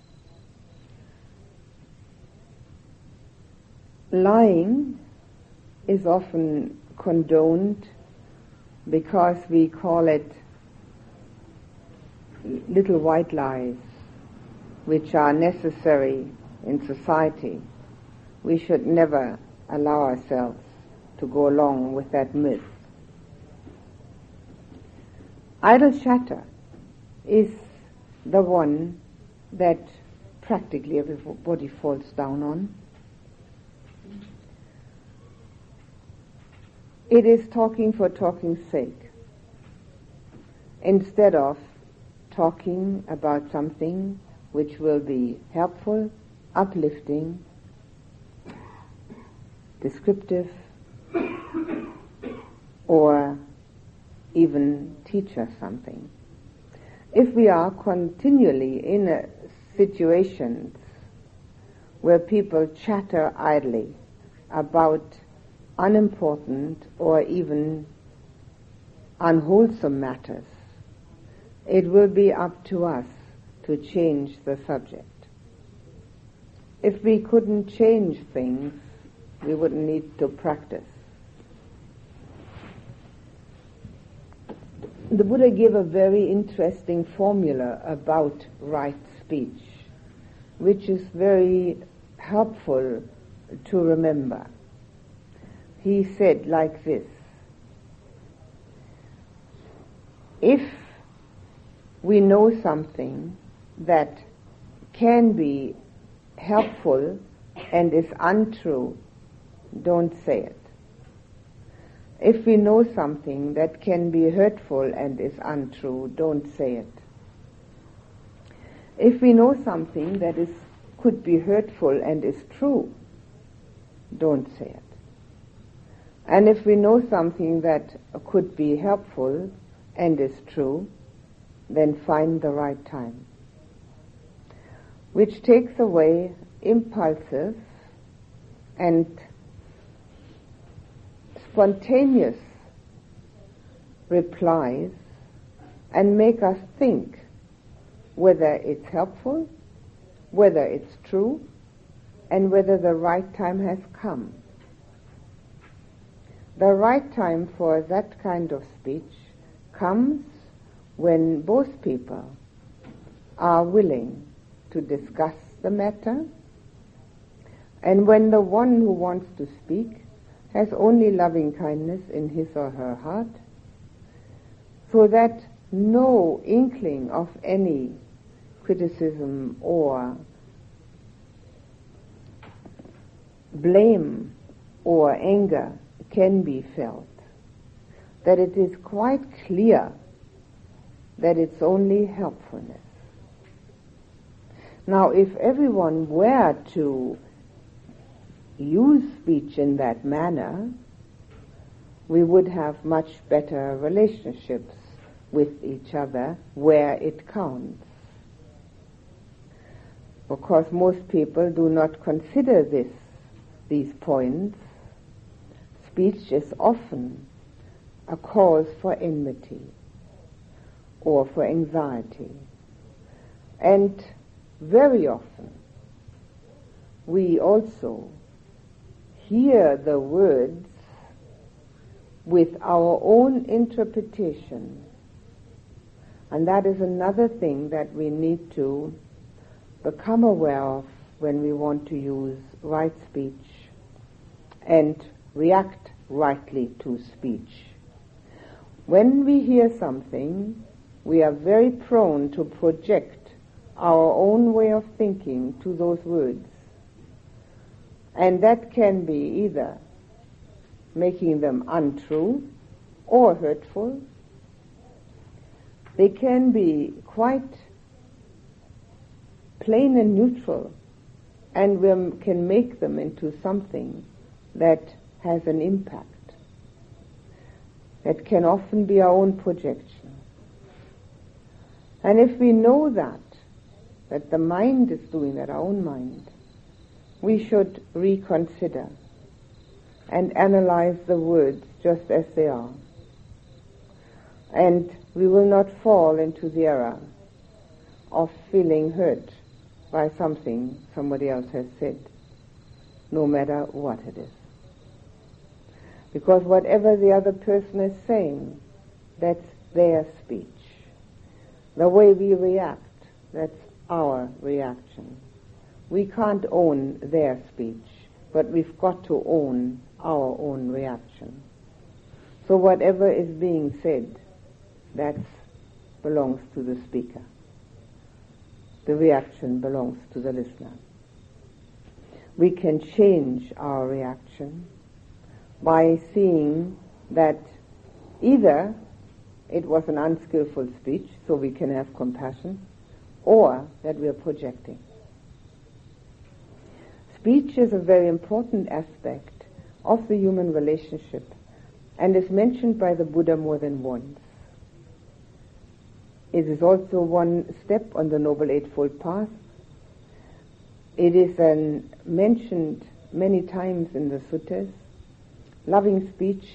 [4.12, 5.00] Lying
[5.88, 7.88] is often condoned
[8.90, 10.34] because we call it
[12.68, 13.78] little white lies
[14.84, 16.28] which are necessary
[16.66, 17.62] in society.
[18.44, 19.40] We should never
[19.70, 20.60] allow ourselves
[21.20, 22.62] to go along with that myth.
[25.64, 26.44] Idle chatter
[27.26, 27.50] is
[28.26, 29.00] the one
[29.54, 29.80] that
[30.42, 32.81] practically everybody falls down on.
[37.12, 39.10] It is talking for talking's sake
[40.82, 41.58] instead of
[42.30, 44.18] talking about something
[44.54, 46.10] which will be helpful,
[46.56, 47.44] uplifting,
[49.82, 50.50] descriptive,
[52.88, 53.38] or
[54.34, 56.10] even teach us something.
[57.12, 59.30] If we are continually in
[59.76, 60.78] situations
[62.00, 63.94] where people chatter idly
[64.50, 65.18] about
[65.82, 67.86] unimportant or even
[69.20, 70.46] unwholesome matters,
[71.68, 73.06] it will be up to us
[73.64, 75.06] to change the subject.
[76.84, 78.74] If we couldn't change things,
[79.44, 80.84] we wouldn't need to practice.
[85.10, 89.62] The Buddha gave a very interesting formula about right speech,
[90.60, 91.78] which is very
[92.18, 93.04] helpful
[93.66, 94.48] to remember.
[95.84, 97.08] He said like this,
[100.42, 100.62] if
[102.04, 103.38] we know something
[103.80, 104.20] that
[104.94, 105.76] can be
[106.38, 107.20] helpful
[107.72, 108.98] and is untrue,
[109.84, 110.58] don't say it.
[112.20, 116.94] If we know something that can be hurtful and is untrue, don't say it.
[118.98, 120.50] If we know something that is
[120.98, 122.94] could be hurtful and is true,
[124.16, 124.91] don't say it.
[126.28, 129.52] And if we know something that could be helpful
[129.96, 130.88] and is true,
[131.70, 133.26] then find the right time
[135.14, 137.56] which takes away impulsive
[138.78, 139.20] and
[141.52, 142.38] spontaneous
[144.10, 144.92] replies
[145.94, 147.20] and make us think
[148.16, 149.50] whether it's helpful,
[150.32, 151.42] whether it's true,
[152.30, 154.34] and whether the right time has come.
[156.62, 159.12] The right time for that kind of speech
[159.74, 160.24] comes
[160.96, 162.38] when both people
[163.40, 164.28] are willing
[164.70, 165.34] to discuss
[165.64, 166.24] the matter
[167.82, 170.06] and when the one who wants to speak
[170.54, 173.40] has only loving kindness in his or her heart
[174.92, 177.92] so that no inkling of any
[178.64, 180.16] criticism or
[183.56, 184.36] blame
[184.84, 185.72] or anger
[186.12, 187.08] can be felt.
[188.26, 189.92] That it is quite clear
[191.18, 192.82] that it's only helpfulness.
[194.88, 197.18] Now, if everyone were to
[198.58, 200.72] use speech in that manner,
[202.08, 204.76] we would have much better relationships
[205.32, 207.84] with each other where it counts.
[210.28, 212.88] Because most people do not consider this,
[213.70, 214.58] these points.
[215.92, 217.26] Speech is often
[218.08, 219.62] a cause for enmity
[221.02, 222.32] or for anxiety.
[223.60, 224.04] And
[224.62, 225.52] very often
[227.06, 228.10] we also
[229.28, 230.70] hear the words
[232.26, 234.86] with our own interpretation
[236.30, 238.94] and that is another thing that we need to
[239.84, 240.86] become aware of
[241.20, 243.34] when we want to use right speech
[244.66, 245.04] and
[245.34, 247.66] react rightly to speech.
[248.86, 250.64] When we hear something,
[251.04, 253.30] we are very prone to project
[253.78, 256.48] our own way of thinking to those words.
[258.16, 259.78] And that can be either
[260.94, 262.48] making them untrue
[263.08, 264.02] or hurtful
[265.98, 267.54] they can be quite
[269.60, 270.74] plain and neutral
[271.54, 274.04] and we can make them into something
[274.56, 276.08] that has an impact.
[278.04, 280.20] That can often be our own projection.
[282.04, 283.20] And if we know that,
[284.10, 286.30] that the mind is doing that, our own mind,
[287.22, 288.90] we should reconsider
[290.10, 292.70] and analyze the words just as they are.
[294.54, 297.00] And we will not fall into the error
[298.12, 299.30] of feeling hurt
[299.92, 302.00] by something somebody else has said,
[303.12, 304.41] no matter what it is.
[306.14, 308.60] Because whatever the other person is saying,
[309.20, 310.48] that's their speech.
[311.78, 312.82] The way we react,
[313.34, 313.58] that's
[313.90, 315.18] our reaction.
[315.90, 317.88] We can't own their speech,
[318.34, 321.42] but we've got to own our own reaction.
[322.48, 324.20] So whatever is being said,
[324.96, 325.16] that
[326.04, 327.22] belongs to the speaker.
[328.86, 330.72] The reaction belongs to the listener.
[332.36, 334.66] We can change our reaction
[335.64, 336.78] by seeing
[337.12, 337.40] that
[338.22, 338.74] either
[339.50, 342.66] it was an unskillful speech, so we can have compassion,
[343.26, 344.80] or that we are projecting.
[347.16, 349.44] Speech is a very important aspect
[349.86, 351.24] of the human relationship
[352.00, 354.20] and is mentioned by the Buddha more than once.
[356.34, 359.30] It is also one step on the Noble Eightfold Path.
[360.98, 364.72] It is an, mentioned many times in the suttas.
[365.68, 366.46] Loving speech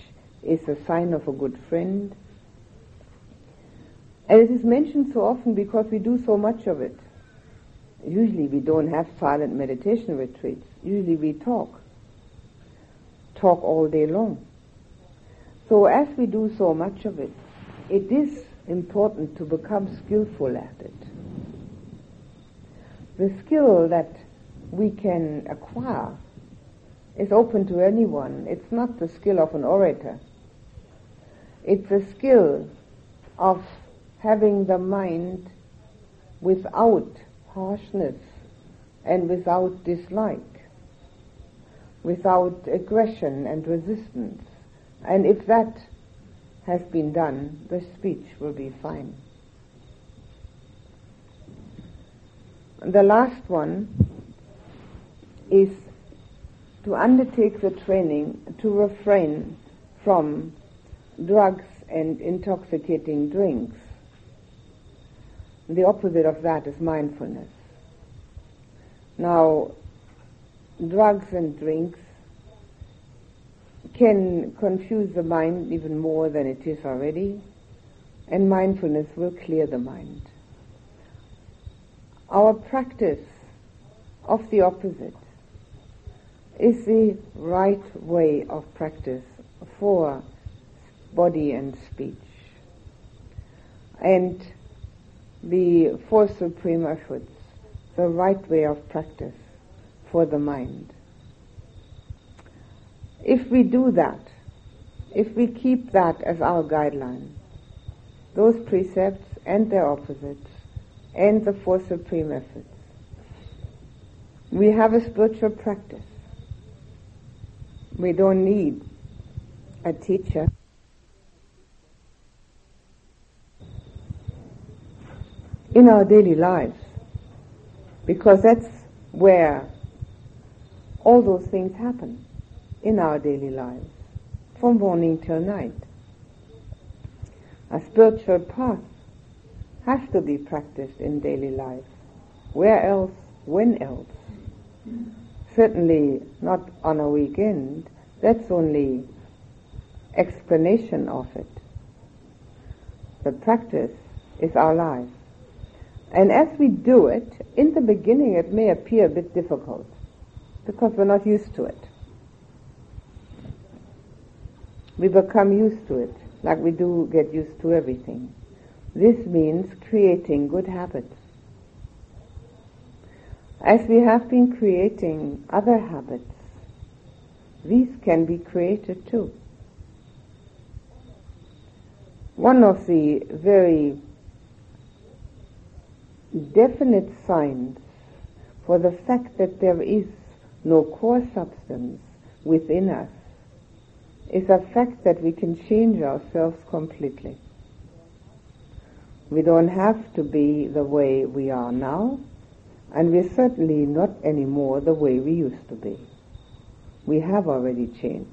[0.43, 2.15] is a sign of a good friend.
[4.29, 6.99] And it is mentioned so often because we do so much of it.
[8.07, 10.67] Usually we don't have silent meditation retreats.
[10.83, 11.81] Usually we talk.
[13.37, 14.45] Talk all day long.
[15.69, 17.33] So as we do so much of it,
[17.89, 20.95] it is important to become skillful at it.
[23.19, 24.17] The skill that
[24.71, 26.17] we can acquire
[27.19, 28.47] is open to anyone.
[28.49, 30.19] It's not the skill of an orator.
[31.65, 32.69] It's a skill
[33.39, 33.65] of
[34.19, 35.51] having the mind
[36.41, 37.11] without
[37.51, 38.17] harshness
[39.05, 40.61] and without dislike,
[42.03, 44.43] without aggression and resistance.
[45.05, 45.77] And if that
[46.67, 49.15] has been done, the speech will be fine.
[52.81, 53.89] The last one
[55.51, 55.71] is
[56.87, 59.57] to undertake the training to refrain
[60.05, 60.53] from
[61.25, 63.77] drugs and intoxicating drinks.
[65.69, 67.49] The opposite of that is mindfulness.
[69.19, 69.73] Now,
[70.89, 71.99] drugs and drinks
[73.95, 77.43] can confuse the mind even more than it is already,
[78.29, 80.23] and mindfulness will clear the mind.
[82.31, 83.27] Our practice
[84.25, 85.17] of the opposite
[86.59, 89.25] is the right way of practice
[89.79, 90.23] for
[91.13, 92.15] body and speech.
[94.03, 94.41] And
[95.43, 97.31] the Four Supreme Efforts,
[97.97, 99.35] the right way of practice
[100.11, 100.93] for the mind.
[103.25, 104.21] If we do that,
[105.15, 107.31] if we keep that as our guideline,
[108.35, 110.51] those precepts and their opposites,
[111.15, 112.69] and the Four Supreme Efforts,
[114.51, 116.06] we have a spiritual practice.
[117.97, 118.83] We don't need
[119.85, 120.49] a teacher.
[125.75, 126.79] In our daily lives,
[128.07, 128.67] because that's
[129.13, 129.69] where
[131.01, 132.25] all those things happen
[132.83, 133.89] in our daily lives,
[134.61, 135.75] from morning till night.
[137.71, 138.79] A spiritual path
[139.87, 141.85] has to be practiced in daily life.
[142.53, 143.13] Where else?
[143.45, 144.07] When else?
[145.57, 147.89] Certainly not on a weekend.
[148.21, 149.09] That's only
[150.15, 151.47] explanation of it.
[153.25, 153.97] The practice
[154.39, 155.09] is our life.
[156.13, 159.87] And as we do it, in the beginning it may appear a bit difficult
[160.67, 161.79] because we're not used to it.
[164.99, 168.33] We become used to it, like we do get used to everything.
[168.95, 171.15] This means creating good habits.
[173.67, 176.33] As we have been creating other habits,
[177.65, 179.33] these can be created too.
[182.37, 184.01] One of the very
[186.55, 187.77] definite signs
[188.67, 190.07] for the fact that there is
[190.63, 192.01] no core substance
[192.45, 193.11] within us
[194.31, 197.37] is the fact that we can change ourselves completely.
[199.29, 202.21] We don't have to be the way we are now,
[202.95, 205.99] and we're certainly not anymore the way we used to be.
[207.05, 208.31] We have already changed.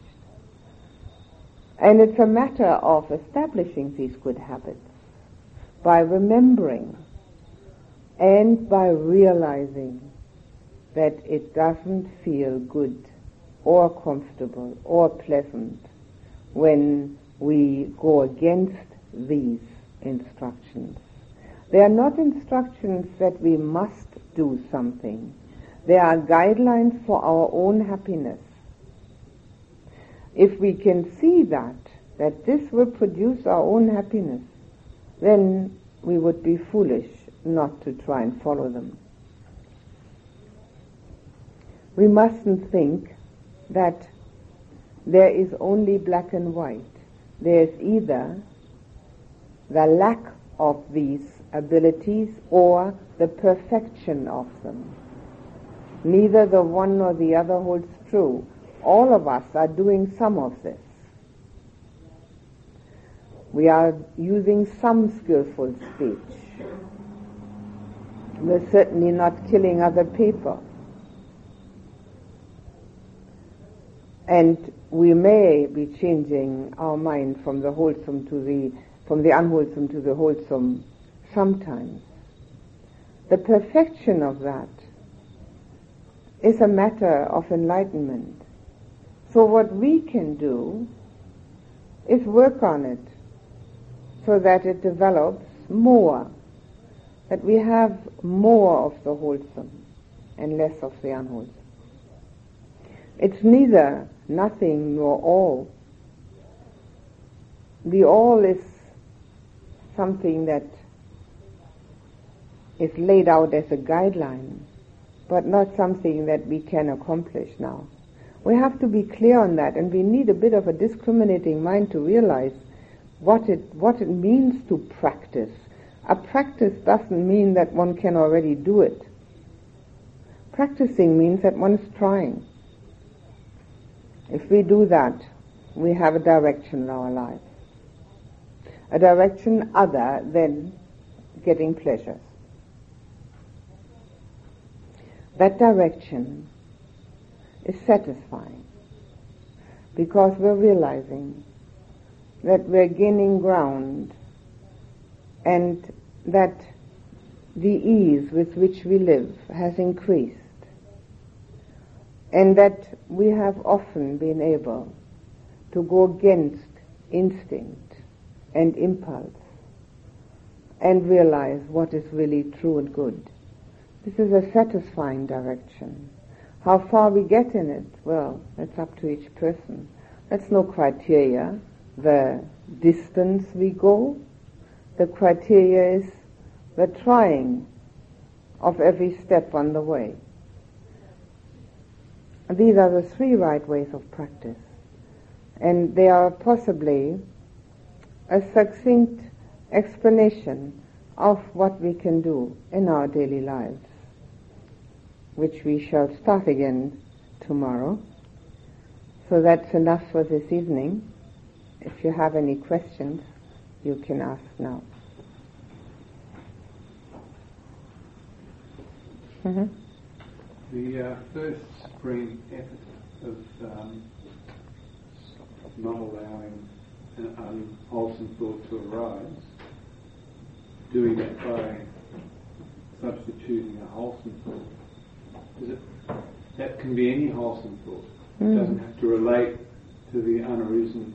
[1.79, 4.79] And it's a matter of establishing these good habits
[5.83, 6.95] by remembering
[8.19, 10.11] and by realizing
[10.93, 13.05] that it doesn't feel good
[13.65, 15.79] or comfortable or pleasant
[16.53, 19.59] when we go against these
[20.01, 20.97] instructions.
[21.71, 25.33] They are not instructions that we must do something.
[25.85, 28.39] They are guidelines for our own happiness.
[30.35, 31.75] If we can see that,
[32.17, 34.41] that this will produce our own happiness,
[35.21, 37.09] then we would be foolish
[37.45, 38.97] not to try and follow them.
[41.95, 43.13] We mustn't think
[43.69, 44.07] that
[45.05, 46.81] there is only black and white.
[47.39, 48.41] There's either
[49.69, 50.19] the lack
[50.59, 54.95] of these abilities or the perfection of them.
[56.03, 58.45] Neither the one nor the other holds true.
[58.83, 60.79] All of us are doing some of this.
[63.53, 66.67] We are using some skillful speech.
[68.39, 70.61] We're certainly not killing other people.
[74.27, 78.71] And we may be changing our mind from the wholesome to the,
[79.07, 80.83] from the unwholesome to the wholesome
[81.33, 82.01] sometimes.
[83.29, 84.69] The perfection of that
[86.41, 88.41] is a matter of enlightenment.
[89.31, 90.87] So what we can do
[92.07, 92.99] is work on it
[94.25, 96.29] so that it develops more,
[97.29, 99.71] that we have more of the wholesome
[100.37, 101.53] and less of the unwholesome.
[103.17, 105.71] It's neither nothing nor all.
[107.85, 108.63] The all is
[109.95, 110.63] something that
[112.79, 114.59] is laid out as a guideline,
[115.27, 117.87] but not something that we can accomplish now.
[118.43, 121.63] We have to be clear on that, and we need a bit of a discriminating
[121.63, 122.53] mind to realize
[123.19, 125.51] what it, what it means to practice.
[126.09, 129.01] A practice doesn't mean that one can already do it.
[130.51, 132.45] Practicing means that one is trying.
[134.29, 135.21] If we do that,
[135.75, 137.39] we have a direction in our life.
[138.91, 140.77] A direction other than
[141.45, 142.19] getting pleasures.
[145.37, 146.47] That direction
[147.65, 148.65] is satisfying
[149.95, 151.43] because we're realizing
[152.43, 154.13] that we're gaining ground
[155.45, 155.91] and
[156.25, 156.53] that
[157.55, 160.37] the ease with which we live has increased
[162.31, 164.93] and that we have often been able
[165.71, 166.63] to go against
[167.11, 167.93] instinct
[168.55, 169.35] and impulse
[170.81, 173.29] and realize what is really true and good.
[174.05, 176.09] This is a satisfying direction.
[176.63, 179.87] How far we get in it, well, that's up to each person.
[180.29, 181.59] That's no criteria.
[181.97, 182.43] The
[182.79, 184.19] distance we go,
[184.97, 186.11] the criteria is
[186.75, 187.67] the trying
[188.59, 190.15] of every step on the way.
[192.49, 194.59] These are the three right ways of practice.
[195.61, 197.19] And they are possibly
[198.29, 199.23] a succinct
[199.71, 200.81] explanation
[201.17, 203.79] of what we can do in our daily lives,
[205.35, 207.01] which we shall start again
[207.45, 207.99] tomorrow.
[209.29, 211.11] So that's enough for this evening.
[211.81, 213.21] If you have any questions,
[213.83, 214.83] you can ask now.
[219.43, 219.65] Mm-hmm.
[220.71, 224.03] The uh, first supreme effort of um,
[225.77, 226.69] not allowing
[227.17, 229.25] an unwholesome thought to arise,
[230.91, 231.81] doing it by
[233.01, 234.82] substituting a wholesome thought.
[236.57, 238.05] That can be any wholesome thought.
[238.39, 238.59] It mm.
[238.59, 239.57] doesn't have to relate
[240.11, 241.13] to the unarisen,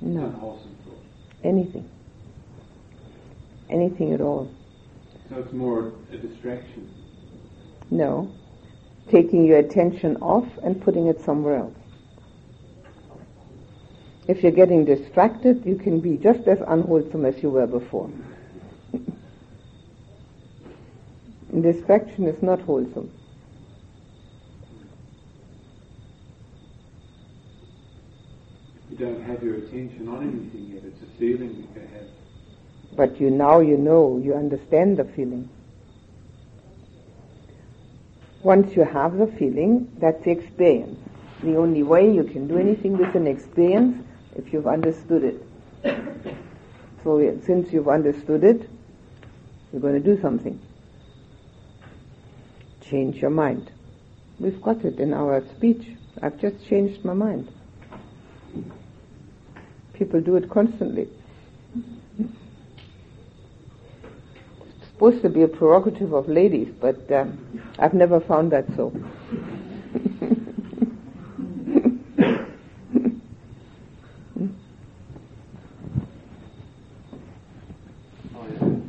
[0.00, 0.26] no.
[0.26, 1.02] unwholesome thought.
[1.42, 1.88] Anything.
[3.70, 4.50] Anything at all.
[5.30, 6.92] So it's more a distraction.
[7.90, 8.30] No.
[9.10, 11.74] Taking your attention off and putting it somewhere else.
[14.28, 18.10] If you're getting distracted, you can be just as unwholesome as you were before.
[21.60, 23.10] Distraction is not wholesome.
[28.98, 30.82] You don't have your attention on anything yet.
[30.84, 32.06] It's a feeling that you have.
[32.96, 35.50] But you now you know, you understand the feeling.
[38.42, 40.98] Once you have the feeling, that's the experience.
[41.42, 44.02] The only way you can do anything with an experience
[44.34, 45.46] if you've understood it.
[47.04, 48.66] So since you've understood it,
[49.72, 50.58] you're going to do something.
[52.80, 53.70] Change your mind.
[54.38, 55.86] We've got it in our speech.
[56.22, 57.52] I've just changed my mind.
[59.98, 61.08] People do it constantly.
[62.18, 62.28] It's
[64.92, 68.92] supposed to be a prerogative of ladies, but um, I've never found that so.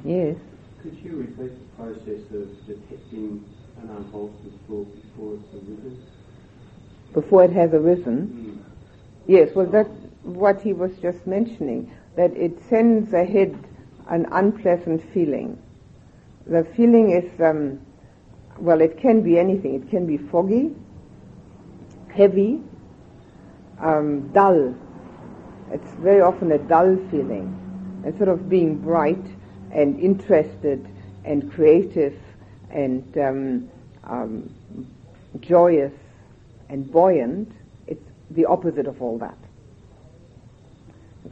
[0.03, 0.36] yes.
[0.82, 3.45] Could you repeat the process of detecting
[3.82, 6.03] an unwholesome thought before it's arisen?
[7.14, 8.28] Before it has arisen?
[8.28, 8.58] Mm.
[9.26, 9.89] Yes, well, that's
[10.28, 13.57] what he was just mentioning, that it sends ahead
[14.07, 15.61] an unpleasant feeling
[16.47, 17.80] the feeling is, um,
[18.57, 19.75] well, it can be anything.
[19.75, 20.73] It can be foggy,
[22.09, 22.61] heavy,
[23.80, 24.73] um, dull.
[25.71, 27.53] It's very often a dull feeling.
[28.05, 29.25] Instead of being bright
[29.71, 30.88] and interested
[31.25, 32.17] and creative
[32.69, 33.69] and um,
[34.05, 34.49] um,
[35.41, 35.93] joyous
[36.69, 37.51] and buoyant,
[37.88, 39.38] it's the opposite of all that.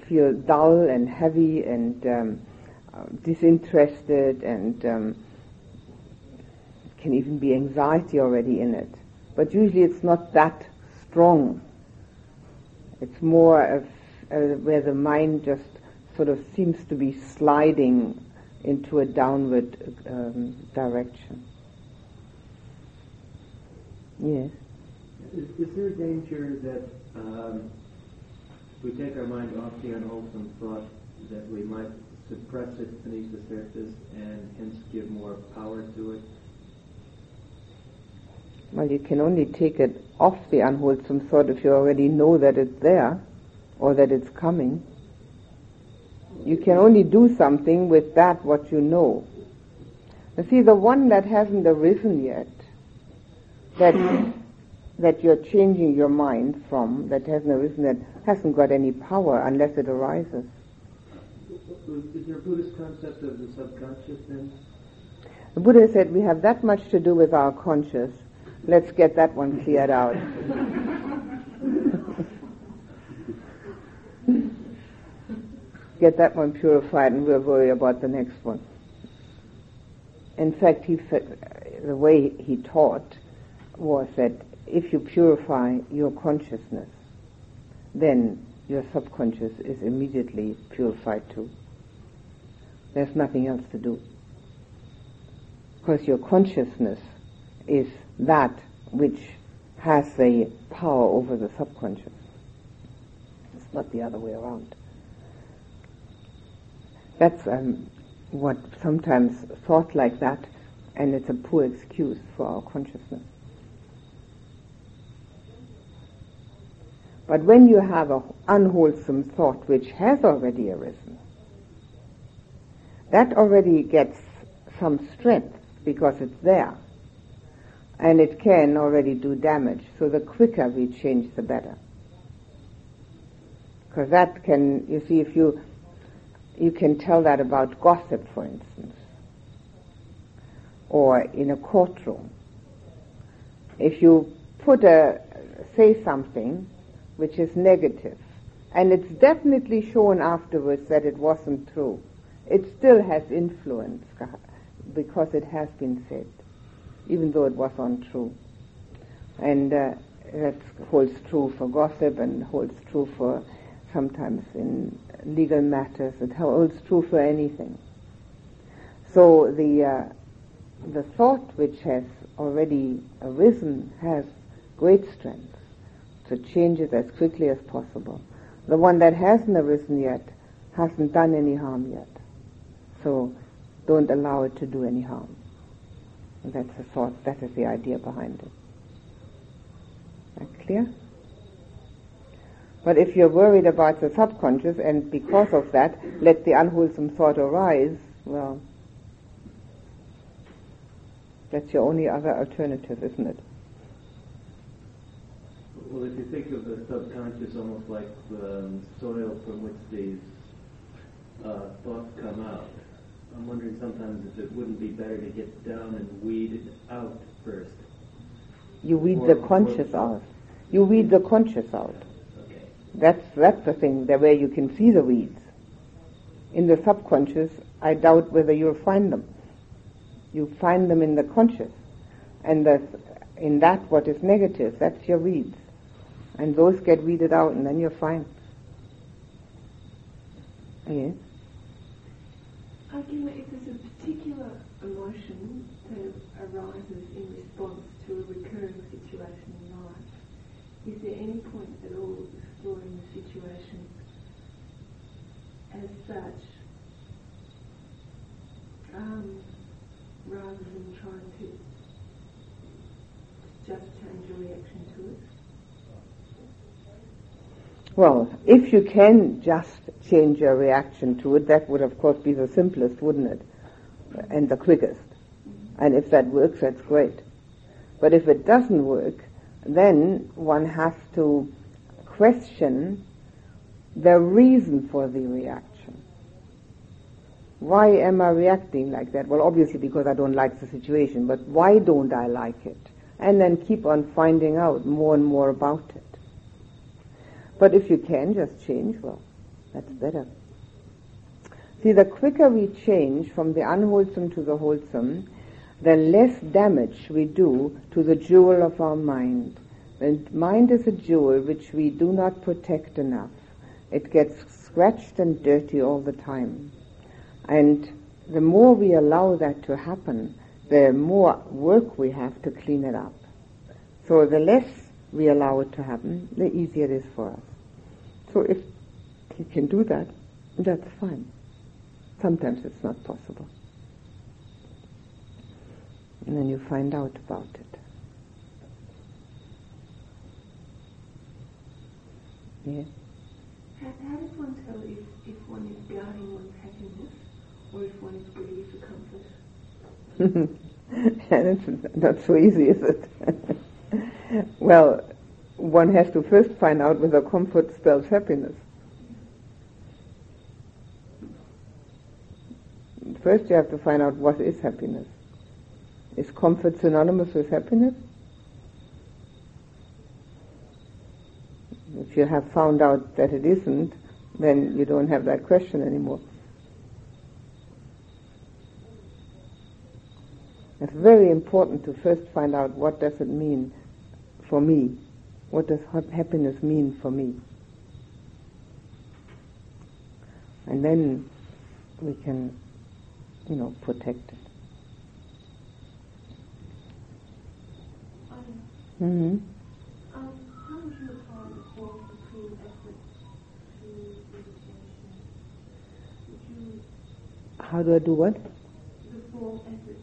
[0.07, 2.39] Feel dull and heavy and um,
[3.23, 5.15] disinterested and um,
[7.01, 8.93] can even be anxiety already in it.
[9.35, 10.65] But usually it's not that
[11.09, 11.61] strong.
[13.01, 13.83] It's more of
[14.31, 15.63] uh, where the mind just
[16.15, 18.19] sort of seems to be sliding
[18.63, 21.45] into a downward um, direction.
[24.19, 24.49] Yes.
[25.33, 27.69] Is, is there a danger that um,
[28.85, 30.83] we take our mind off the unwholesome thought
[31.31, 31.89] that we might
[32.29, 36.21] suppress it beneath the surface and hence give more power to it?
[38.71, 42.59] Well, you can only take it off the unwholesome thought if you already know that
[42.59, 43.19] it's there
[43.79, 44.85] or that it's coming.
[46.43, 49.25] You can only do something with that what you know.
[50.37, 52.49] You see, the one that hasn't arisen yet,
[53.79, 53.95] that
[54.99, 59.77] that you're changing your mind from, that hasn't arisen, that hasn't got any power unless
[59.77, 60.45] it arises.
[61.87, 64.51] Is there a Buddhist concept of the subconscious then?
[65.53, 68.11] The Buddha said we have that much to do with our conscious.
[68.65, 70.15] Let's get that one cleared out.
[75.99, 78.65] get that one purified and we'll worry about the next one.
[80.37, 83.15] In fact, he the way he taught
[83.77, 84.33] was that
[84.67, 86.89] if you purify your consciousness,
[87.93, 91.49] then your subconscious is immediately purified too.
[92.93, 94.01] There's nothing else to do.
[95.79, 96.99] Because your consciousness
[97.67, 97.87] is
[98.19, 98.57] that
[98.91, 99.19] which
[99.79, 102.13] has the power over the subconscious.
[103.55, 104.75] It's not the other way around.
[107.19, 107.89] That's um,
[108.31, 110.43] what sometimes thought like that,
[110.95, 113.21] and it's a poor excuse for our consciousness.
[117.27, 121.17] But when you have an unwholesome thought which has already arisen,
[123.11, 124.19] that already gets
[124.79, 126.73] some strength because it's there.
[127.99, 129.83] And it can already do damage.
[129.97, 131.75] So the quicker we change, the better.
[133.87, 135.61] Because that can, you see, if you,
[136.59, 138.93] you can tell that about gossip, for instance,
[140.89, 142.29] or in a courtroom.
[143.79, 145.21] If you put a,
[145.77, 146.69] say something
[147.17, 148.17] which is negative,
[148.73, 152.01] and it's definitely shown afterwards that it wasn't true,
[152.47, 154.05] it still has influence
[154.93, 156.27] because it has been said,
[157.07, 158.33] even though it was untrue.
[159.39, 159.93] And uh,
[160.33, 160.55] that
[160.89, 163.43] holds true for gossip and holds true for
[163.93, 166.13] sometimes in legal matters.
[166.21, 167.77] It holds true for anything.
[169.13, 170.03] So the uh,
[170.91, 172.03] the thought which has
[172.37, 174.25] already arisen has
[174.77, 175.54] great strength
[176.29, 178.21] to change it as quickly as possible.
[178.67, 180.27] The one that hasn't arisen yet
[180.75, 182.07] hasn't done any harm yet.
[183.03, 183.33] So
[183.87, 185.35] don't allow it to do any harm.
[186.43, 188.51] And that's the thought, that is the idea behind it.
[190.37, 190.87] That clear?
[192.83, 197.37] But if you're worried about the subconscious and because of that let the unwholesome thought
[197.37, 198.61] arise, well,
[201.51, 203.39] that's your only other alternative, isn't it?
[205.95, 210.19] Well, if you think of the subconscious almost like the um, soil from which these
[211.41, 212.67] uh, thoughts come out,
[213.33, 217.17] I'm wondering sometimes if it wouldn't be better to get down and weed it out
[217.45, 217.71] first.
[218.83, 220.21] You weed the conscious out.
[220.69, 221.95] You weed the conscious out.
[222.43, 222.63] Okay.
[222.95, 225.39] That's that's the thing, the way you can see the weeds.
[226.53, 229.33] In the subconscious, I doubt whether you'll find them.
[230.33, 231.71] You find them in the conscious,
[232.43, 232.81] and the,
[233.37, 235.55] in that what is negative, that's your weeds,
[236.37, 238.25] and those get weeded out, and then you're fine.
[240.87, 241.13] Yes.
[242.93, 244.51] Arjuna, if there's a particular
[244.83, 246.13] emotion that
[246.45, 250.09] arises in response to a recurring situation in life,
[250.87, 253.89] is there any point at all exploring the situation
[255.73, 256.41] as such,
[258.95, 259.41] um,
[260.27, 261.59] rather than trying to
[263.67, 265.19] just change your reaction to it?
[267.95, 269.79] Well, if you can just
[270.09, 273.41] change your reaction to it, that would of course be the simplest, wouldn't it?
[274.29, 274.99] And the quickest.
[275.77, 277.19] And if that works, that's great.
[278.01, 279.15] But if it doesn't work,
[279.65, 281.51] then one has to
[282.05, 283.05] question
[283.95, 286.01] the reason for the reaction.
[287.59, 289.27] Why am I reacting like that?
[289.27, 292.77] Well, obviously because I don't like the situation, but why don't I like it?
[293.19, 295.94] And then keep on finding out more and more about it.
[297.57, 299.21] But if you can just change, well,
[299.73, 300.25] that's better.
[301.83, 305.29] See, the quicker we change from the unwholesome to the wholesome,
[305.81, 309.57] the less damage we do to the jewel of our mind.
[309.99, 313.29] And mind is a jewel which we do not protect enough.
[313.91, 314.35] It gets
[314.65, 316.71] scratched and dirty all the time.
[317.47, 317.89] And
[318.27, 320.37] the more we allow that to happen,
[320.69, 323.13] the more work we have to clean it up.
[324.07, 324.65] So the less
[325.15, 327.41] we allow it to happen, the easier it is for us.
[328.33, 328.57] So if
[329.39, 330.07] you can do that,
[330.57, 331.31] that's fine.
[332.21, 333.47] Sometimes it's not possible.
[336.27, 337.79] And then you find out about it.
[342.65, 342.83] Yeah?
[343.81, 347.13] How, how does one tell if, if one is guarding one's happiness
[347.71, 349.25] or if one is greedy for comfort?
[351.31, 353.09] and it's not so easy, is it?
[354.59, 355.01] well,
[355.57, 358.53] one has to first find out whether comfort spells happiness.
[363.23, 365.07] First you have to find out what is happiness.
[366.15, 367.93] Is comfort synonymous with happiness?
[371.97, 373.93] If you have found out that it isn't,
[374.37, 376.19] then you don't have that question anymore.
[380.81, 383.73] It's very important to first find out what does it mean
[384.49, 384.95] for me?
[385.49, 385.79] What does
[386.15, 387.35] happiness mean for me?
[390.67, 391.29] And then
[392.01, 392.57] we can,
[393.49, 394.37] you know, protect it.
[399.01, 399.37] Mm-hmm.
[407.59, 408.33] How do I do what?
[408.35, 409.99] The four efforts.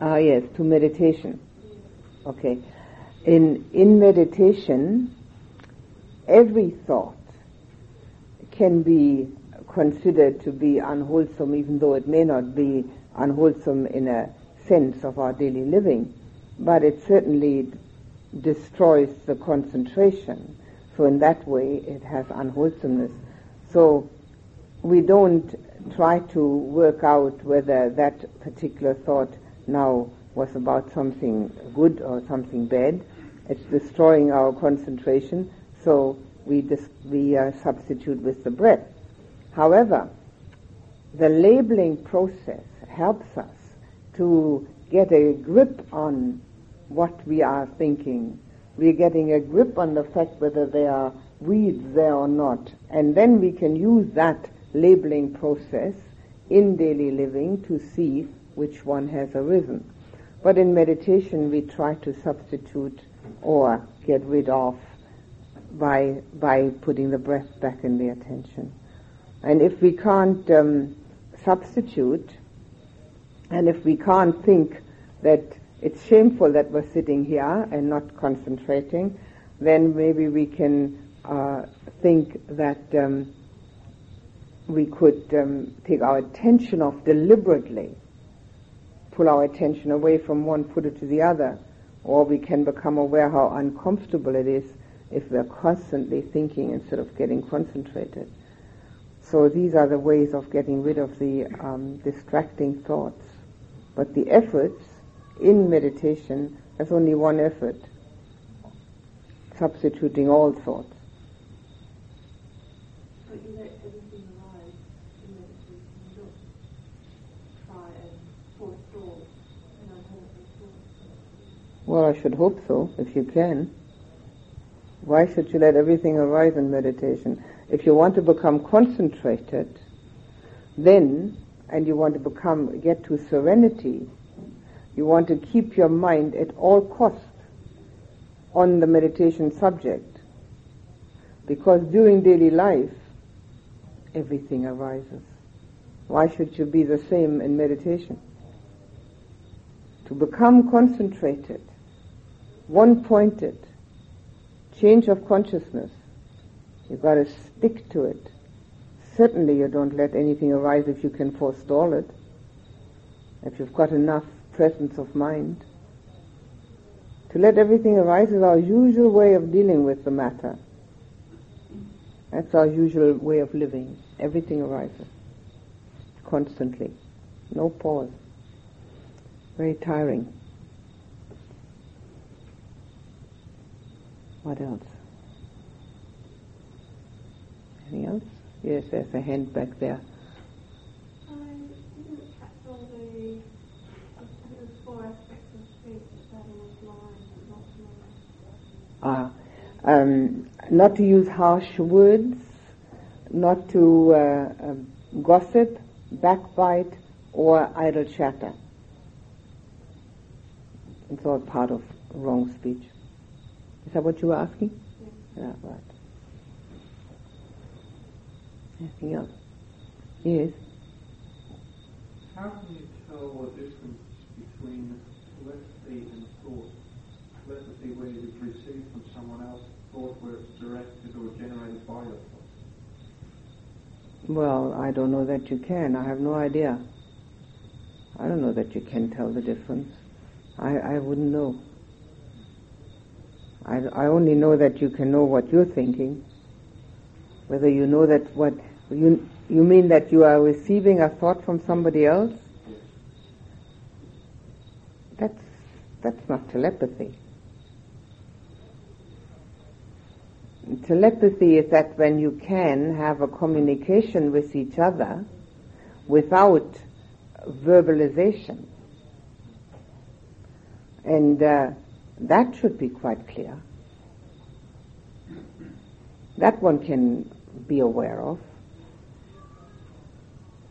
[0.00, 1.40] Ah, yes, to meditation.
[2.26, 2.58] Okay.
[3.24, 5.14] In, in meditation,
[6.26, 7.16] every thought
[8.50, 9.28] can be
[9.68, 12.84] considered to be unwholesome, even though it may not be
[13.16, 14.30] unwholesome in a
[14.66, 16.14] sense of our daily living,
[16.58, 17.72] but it certainly
[18.40, 20.56] destroys the concentration.
[20.96, 23.12] So in that way, it has unwholesomeness.
[23.72, 24.08] So
[24.82, 25.54] we don't
[25.94, 29.32] try to work out whether that particular thought
[29.66, 33.02] now was about something good or something bad.
[33.50, 35.50] It's destroying our concentration,
[35.82, 38.86] so we, dis- we uh, substitute with the breath.
[39.56, 40.08] However,
[41.14, 43.56] the labeling process helps us
[44.14, 46.40] to get a grip on
[46.90, 48.38] what we are thinking.
[48.76, 52.70] We're getting a grip on the fact whether there are weeds there or not.
[52.88, 55.94] And then we can use that labeling process
[56.50, 59.92] in daily living to see which one has arisen.
[60.40, 63.00] But in meditation, we try to substitute
[63.42, 64.78] or get rid of
[65.72, 68.72] by, by putting the breath back in the attention.
[69.42, 70.96] And if we can't um,
[71.44, 72.30] substitute,
[73.50, 74.80] and if we can't think
[75.22, 75.42] that
[75.80, 79.18] it's shameful that we're sitting here and not concentrating,
[79.60, 81.66] then maybe we can uh,
[82.02, 83.32] think that um,
[84.66, 87.94] we could um, take our attention off deliberately,
[89.12, 91.58] pull our attention away from one, put it to the other,
[92.04, 94.72] or we can become aware how uncomfortable it is
[95.10, 98.30] if we're constantly thinking instead of getting concentrated.
[99.22, 103.24] So these are the ways of getting rid of the um, distracting thoughts.
[103.94, 104.82] But the efforts
[105.40, 107.76] in meditation, there's only one effort,
[109.58, 110.94] substituting all thoughts.
[113.28, 114.74] But you let everything arise
[115.22, 115.80] in meditation.
[116.10, 116.36] You don't
[117.66, 118.18] try and
[118.58, 119.26] forestall
[119.82, 121.79] an unhelpful thought.
[121.90, 123.74] Well, I should hope so, if you can.
[125.00, 127.42] Why should you let everything arise in meditation?
[127.68, 129.76] If you want to become concentrated,
[130.78, 131.36] then,
[131.68, 134.08] and you want to become, get to serenity,
[134.94, 137.26] you want to keep your mind at all costs
[138.54, 140.20] on the meditation subject.
[141.44, 142.94] Because during daily life,
[144.14, 145.24] everything arises.
[146.06, 148.16] Why should you be the same in meditation?
[150.06, 151.66] To become concentrated,
[152.70, 153.58] one pointed,
[154.80, 155.90] change of consciousness,
[156.88, 158.30] you've got to stick to it.
[159.16, 162.08] Certainly you don't let anything arise if you can forestall it.
[163.42, 165.64] If you've got enough presence of mind.
[167.32, 170.56] To let everything arise is our usual way of dealing with the matter.
[172.30, 174.00] That's our usual way of living.
[174.20, 175.08] Everything arises.
[176.24, 176.92] Constantly.
[177.52, 178.12] No pause.
[179.56, 180.32] Very tiring.
[184.42, 184.82] What else?
[187.82, 188.24] Anything else?
[188.62, 190.00] Yes, there's a hand back there.
[191.28, 193.36] I didn't catch all the,
[194.18, 197.64] the four aspects of speech that was lying and not
[199.02, 199.30] lying.
[199.30, 199.30] Ah,
[199.84, 202.38] um, not to use harsh words,
[203.30, 204.90] not to uh, um,
[205.22, 205.78] gossip,
[206.12, 206.94] backbite,
[207.32, 208.54] or idle chatter.
[211.10, 211.82] It's all part of
[212.14, 212.84] wrong speech.
[213.86, 214.70] Is that what you were asking?
[215.36, 215.80] Yeah, right.
[218.80, 219.30] Anything else?
[220.24, 220.50] Yes.
[222.34, 224.00] How can you tell the difference
[224.38, 225.00] between
[225.38, 226.70] telepathy and thought?
[227.46, 229.62] Telepathy where you've received from someone else,
[229.92, 232.50] thought where it's directed or generated by your thoughts.
[234.28, 235.96] Well, I don't know that you can.
[235.96, 236.78] I have no idea.
[238.18, 239.92] I don't know that you can tell the difference.
[240.58, 241.58] I, I wouldn't know.
[243.66, 246.24] I, I only know that you can know what you're thinking.
[247.48, 248.54] Whether you know that what
[248.90, 252.32] you you mean that you are receiving a thought from somebody else?
[255.18, 255.42] That's
[256.02, 257.14] that's not telepathy.
[260.86, 265.24] Telepathy is that when you can have a communication with each other
[266.06, 266.78] without
[267.46, 268.66] verbalization.
[271.04, 271.70] And uh,
[272.20, 273.56] that should be quite clear.
[276.38, 277.30] That one can
[277.66, 278.38] be aware of.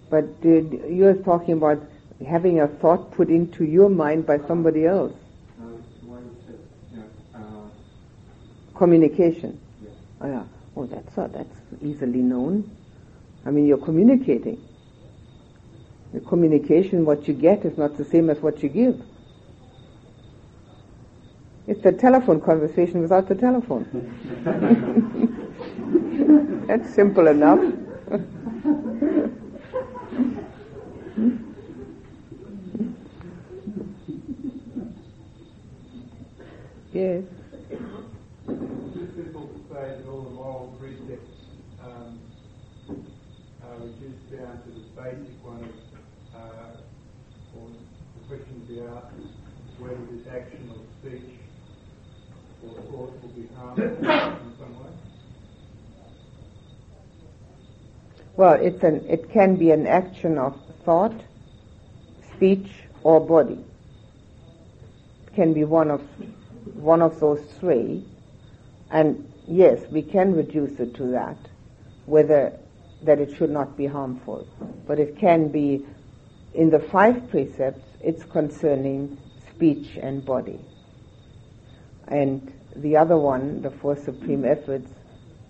[0.09, 1.83] But you're talking about
[2.27, 5.13] having a thought put into your mind by somebody else.
[5.59, 6.59] The way you said,
[6.93, 6.99] you
[7.39, 7.71] know,
[8.75, 9.59] Communication.
[9.83, 9.89] yeah.
[10.21, 10.43] Oh, yeah.
[10.75, 12.69] Oh, that's uh, that's easily known.
[13.45, 14.59] I mean, you're communicating.
[16.13, 19.01] The communication, what you get, is not the same as what you give.
[21.69, 23.85] It's a telephone conversation without the telephone.
[26.67, 27.59] That's simple enough.
[36.91, 37.23] yes.
[38.47, 41.35] It's difficult to say that all the moral precepts
[41.83, 42.19] um,
[42.89, 45.69] are reduced down to the basic one of,
[46.35, 46.77] uh,
[47.59, 47.77] or the
[48.27, 49.27] question to be asked is
[49.79, 51.28] whether this action or speech
[52.63, 54.89] or thought will be harmful in some way.
[58.35, 61.13] Well, it's an, it can be an action of thought,
[62.35, 62.69] speech,
[63.03, 63.63] or body.
[65.27, 66.01] It can be one of
[66.73, 68.05] one of those three,
[68.91, 71.37] and yes, we can reduce it to that,
[72.05, 72.57] whether
[73.03, 74.47] that it should not be harmful.
[74.87, 75.85] But it can be,
[76.53, 79.17] in the five precepts, it's concerning
[79.49, 80.59] speech and body.
[82.09, 84.91] And the other one, the four supreme efforts,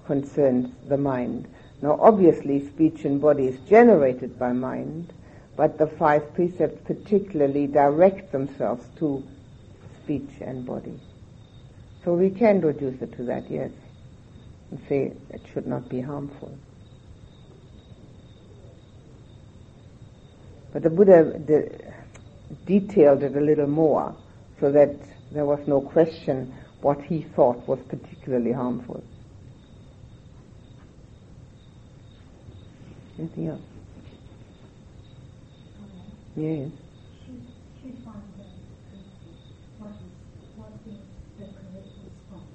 [0.05, 1.47] concerns the mind.
[1.81, 5.13] Now, obviously, speech and body is generated by mind,
[5.55, 9.23] but the five precepts particularly direct themselves to
[10.03, 10.99] speech and body.
[12.03, 13.71] So we can reduce it to that, yes,
[14.71, 16.57] and say it should not be harmful.
[20.73, 21.93] But the Buddha de-
[22.65, 24.15] detailed it a little more
[24.59, 24.95] so that
[25.31, 29.03] there was no question what he thought was particularly harmful.
[33.17, 33.61] Anything else?
[36.35, 36.69] Yes.
[37.25, 37.41] Should,
[37.81, 38.43] should one go
[39.77, 39.97] what is,
[40.55, 40.95] what is
[41.37, 42.45] the correct response?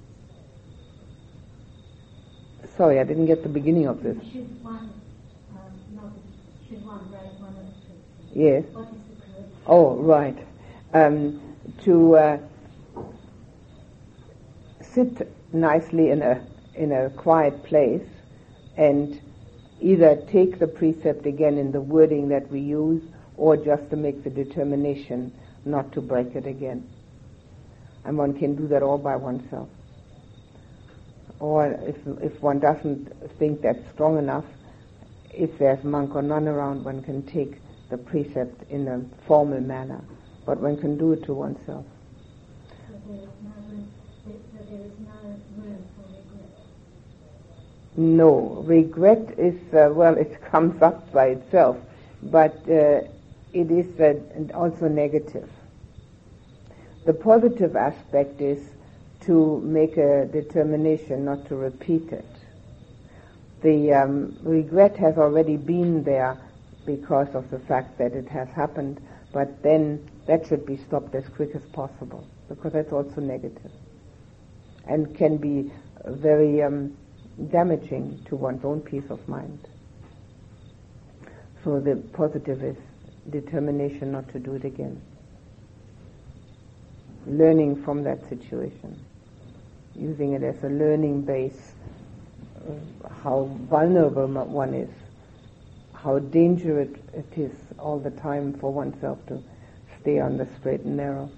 [2.75, 4.17] Sorry, I didn't get the beginning of this.
[4.33, 4.91] Should one,
[5.51, 6.11] um, not,
[6.67, 7.65] should one raise one of
[8.33, 8.39] the?
[8.39, 8.63] Yes.
[8.71, 9.49] What is the correct?
[9.67, 10.37] Oh, right.
[10.95, 11.41] Um,
[11.83, 12.37] to uh,
[14.95, 16.41] sit nicely in a
[16.73, 18.07] in a quiet place
[18.77, 19.21] and
[19.81, 23.03] either take the precept again in the wording that we use
[23.37, 25.31] or just to make the determination
[25.65, 26.87] not to break it again.
[28.05, 29.69] And one can do that all by oneself.
[31.39, 34.45] Or if, if one doesn't think that's strong enough,
[35.31, 37.57] if there's monk or nun around, one can take
[37.89, 40.01] the precept in a formal manner.
[40.45, 41.85] But one can do it to oneself.
[44.69, 44.91] There is
[45.57, 46.49] room for regret.
[47.97, 51.77] No, regret is, uh, well, it comes up by itself,
[52.23, 53.01] but uh,
[53.53, 54.15] it is uh,
[54.57, 55.49] also negative.
[57.05, 58.71] The positive aspect is
[59.21, 62.25] to make a determination not to repeat it.
[63.61, 66.37] The um, regret has already been there
[66.87, 68.99] because of the fact that it has happened,
[69.31, 73.71] but then that should be stopped as quick as possible because that's also negative
[74.87, 75.71] and can be
[76.05, 76.95] very um,
[77.51, 79.67] damaging to one's own peace of mind.
[81.63, 82.77] So the positive is
[83.29, 85.01] determination not to do it again.
[87.25, 89.03] Learning from that situation.
[89.95, 91.73] Using it as a learning base
[93.23, 94.89] how vulnerable one is.
[95.93, 99.41] How dangerous it is all the time for oneself to
[100.01, 101.29] stay on the straight and narrow.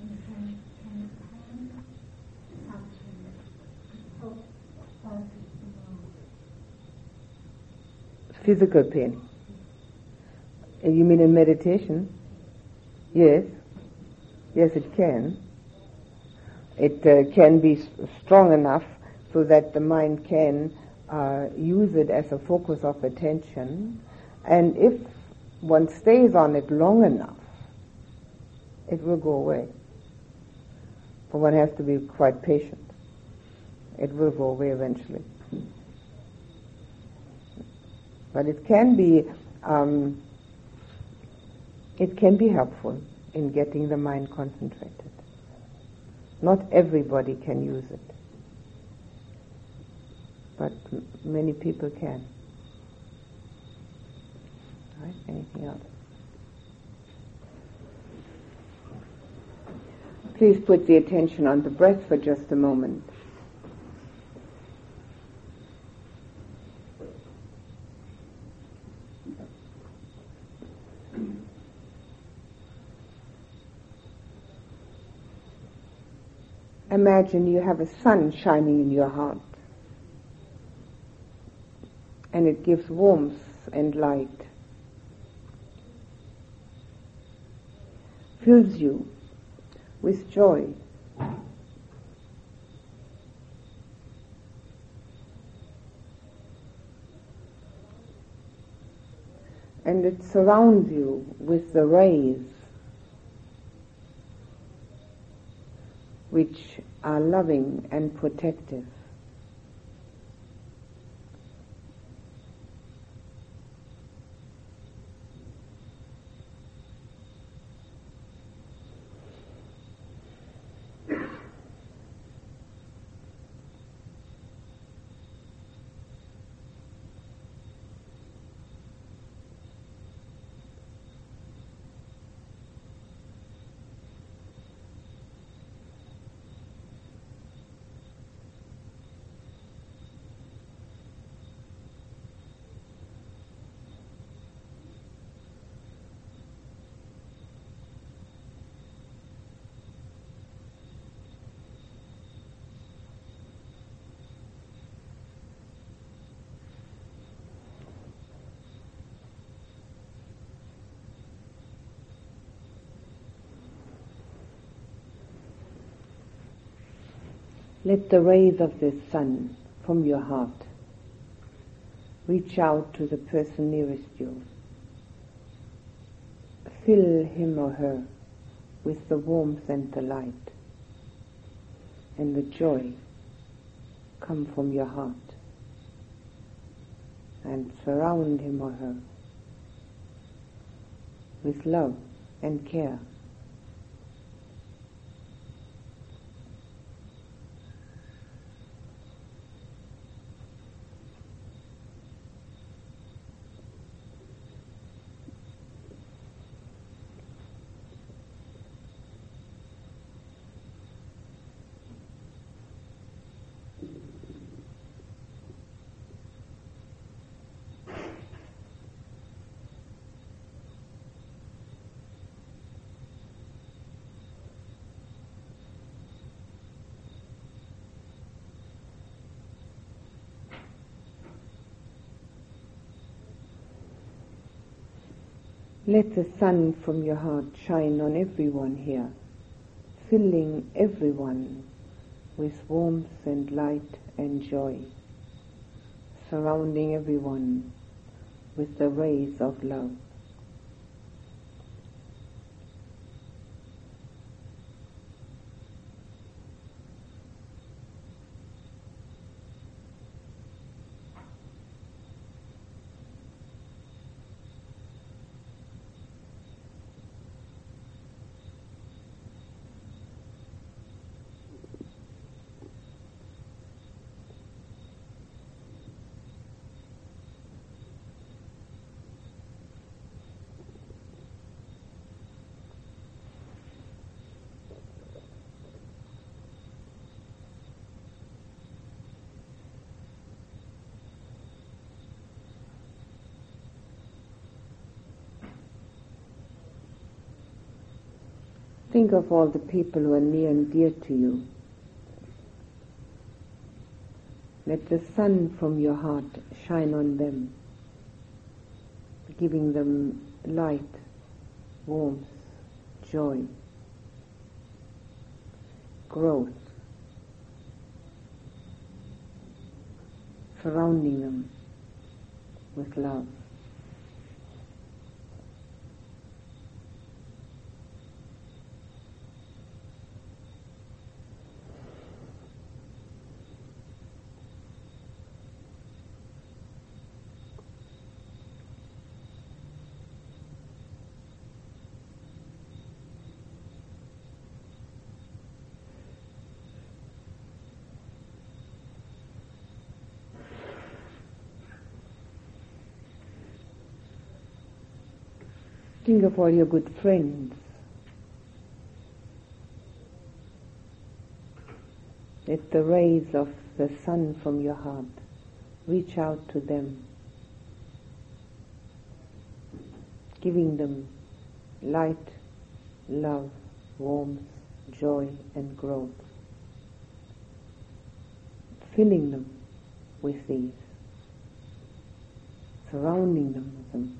[0.00, 1.70] And can, can pain
[2.66, 3.32] suffering
[4.20, 4.38] help
[5.02, 5.26] focus
[5.60, 6.08] the mind?
[8.48, 9.20] Physical pain.
[10.82, 12.08] You mean in meditation?
[13.12, 13.44] Yes.
[14.54, 15.36] Yes, it can.
[16.78, 17.86] It uh, can be
[18.24, 18.84] strong enough
[19.34, 20.74] so that the mind can
[21.10, 24.00] uh, use it as a focus of attention.
[24.46, 24.98] And if
[25.60, 27.36] one stays on it long enough,
[28.90, 29.68] it will go away.
[31.30, 32.90] But one has to be quite patient.
[33.98, 35.22] It will go away eventually.
[38.32, 39.24] But it can be,
[39.64, 40.22] um,
[41.98, 43.02] it can be helpful
[43.34, 45.12] in getting the mind concentrated.
[46.42, 48.12] Not everybody can use it,
[50.58, 52.26] but m- many people can.
[54.98, 55.84] Right, anything else?
[60.34, 63.07] Please put the attention on the breath for just a moment.
[76.98, 79.38] Imagine you have a sun shining in your heart.
[82.32, 84.28] and it gives warmth and light.
[88.44, 89.08] Fills you
[90.02, 90.68] with joy.
[99.84, 102.42] And it surrounds you with the rays
[106.30, 108.84] which are loving and protective.
[167.88, 169.56] Let the rays of the sun
[169.86, 170.66] from your heart
[172.26, 174.42] reach out to the person nearest you.
[176.84, 178.04] Fill him or her
[178.84, 180.50] with the warmth and the light
[182.18, 182.92] and the joy
[184.20, 185.14] come from your heart
[187.42, 188.96] and surround him or her
[191.42, 191.96] with love
[192.42, 192.98] and care.
[235.88, 239.08] Let the sun from your heart shine on everyone here,
[240.10, 241.62] filling everyone
[242.36, 244.80] with warmth and light and joy,
[246.28, 247.72] surrounding everyone
[248.54, 249.92] with the rays of love.
[298.98, 301.46] Think of all the people who are near and dear to you.
[304.66, 306.24] Let the sun from your heart
[306.66, 307.54] shine on them,
[309.38, 310.96] giving them light,
[311.86, 312.26] warmth,
[313.08, 313.42] joy,
[316.08, 316.48] growth,
[320.60, 321.50] surrounding them
[322.74, 323.28] with love.
[356.08, 357.54] Think of all your good friends.
[362.46, 365.04] Let the rays of the sun from your heart
[365.86, 367.04] reach out to them,
[370.40, 371.08] giving them
[371.82, 372.30] light,
[373.10, 373.50] love,
[373.98, 374.40] warmth,
[374.90, 376.08] joy, and growth,
[378.96, 379.44] filling them
[380.22, 380.72] with these.
[382.90, 384.17] surrounding them with them.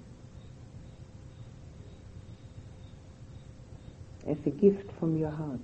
[4.28, 5.60] As a gift from your heart.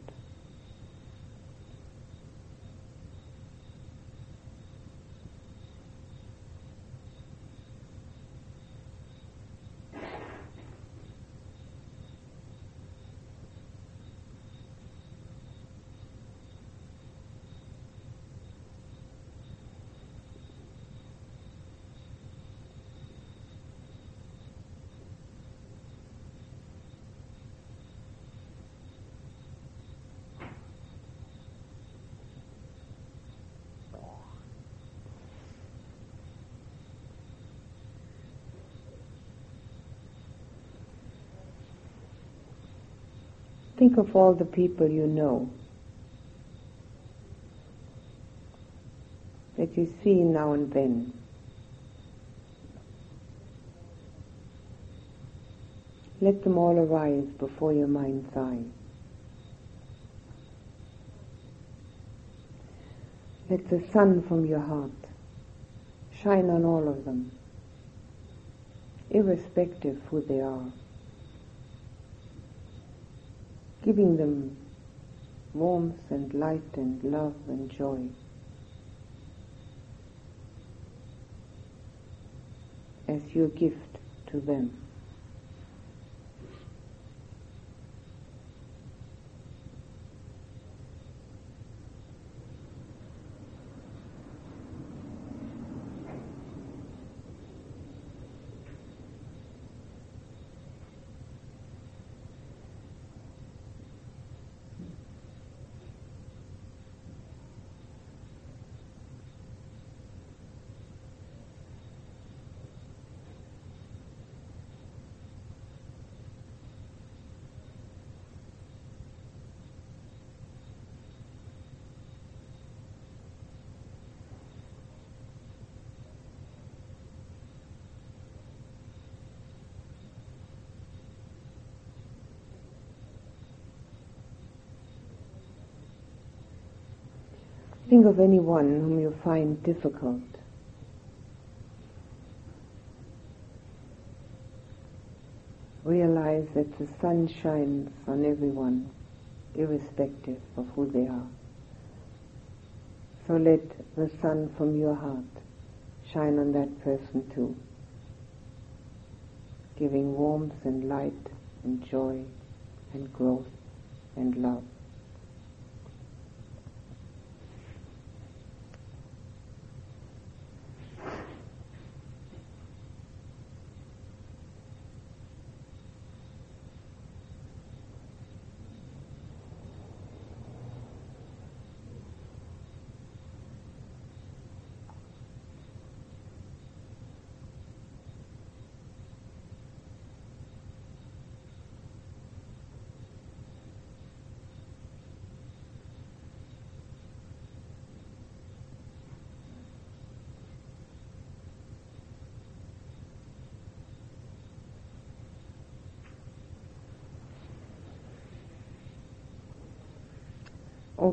[43.84, 45.50] Think of all the people you know
[49.58, 51.12] that you see now and then.
[56.22, 58.64] Let them all arise before your mind's eye.
[63.50, 64.92] Let the sun from your heart
[66.22, 67.32] shine on all of them,
[69.10, 70.72] irrespective who they are
[73.84, 74.56] giving them
[75.52, 78.08] warmth and light and love and joy.
[83.08, 84.83] as your gift to them.
[137.94, 140.20] Think of anyone whom you find difficult.
[145.84, 148.90] Realize that the sun shines on everyone,
[149.54, 151.28] irrespective of who they are.
[153.28, 153.62] So let
[153.94, 155.44] the sun from your heart
[156.12, 157.54] shine on that person too,
[159.78, 161.28] giving warmth and light
[161.62, 162.24] and joy
[162.92, 163.46] and growth
[164.16, 164.64] and love.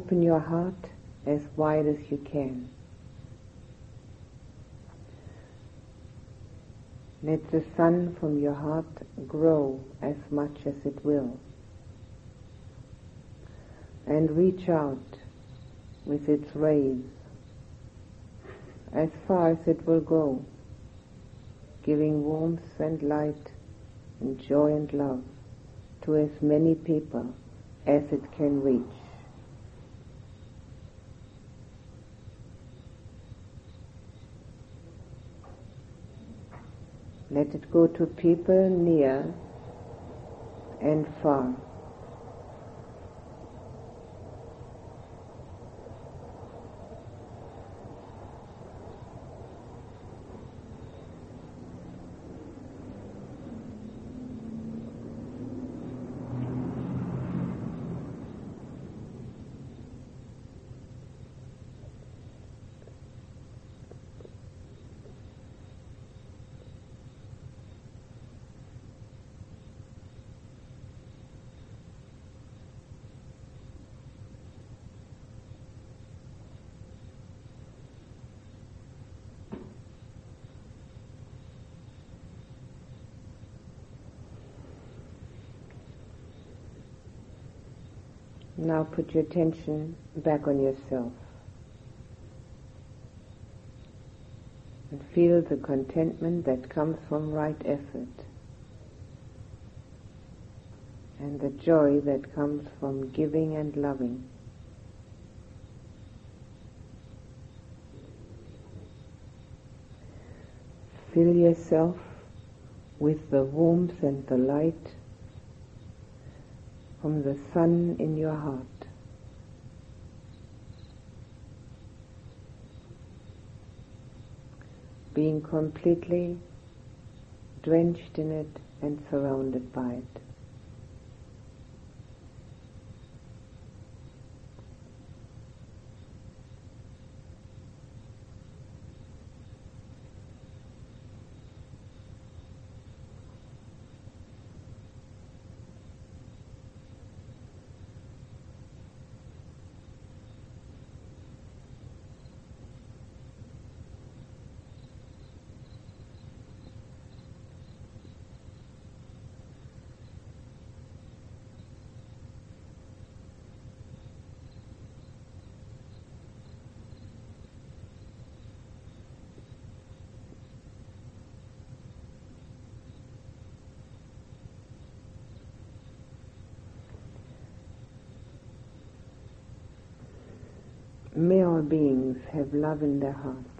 [0.03, 0.89] Open your heart
[1.27, 2.67] as wide as you can.
[7.21, 8.87] Let the sun from your heart
[9.27, 11.39] grow as much as it will.
[14.07, 15.19] And reach out
[16.03, 17.05] with its rays
[18.91, 20.43] as far as it will go,
[21.83, 23.51] giving warmth and light
[24.19, 25.23] and joy and love
[26.05, 27.35] to as many people
[27.85, 29.00] as it can reach.
[37.33, 39.33] Let it go to people near
[40.81, 41.55] and far.
[88.81, 91.13] Now put your attention back on yourself.
[94.89, 98.25] And feel the contentment that comes from right effort.
[101.19, 104.27] And the joy that comes from giving and loving.
[111.13, 111.97] Fill yourself
[112.97, 114.95] with the warmth and the light
[117.01, 118.65] from the sun in your heart.
[125.13, 126.37] Being completely
[127.63, 130.21] drenched in it and surrounded by it.
[181.13, 183.50] May all beings have love in their hearts.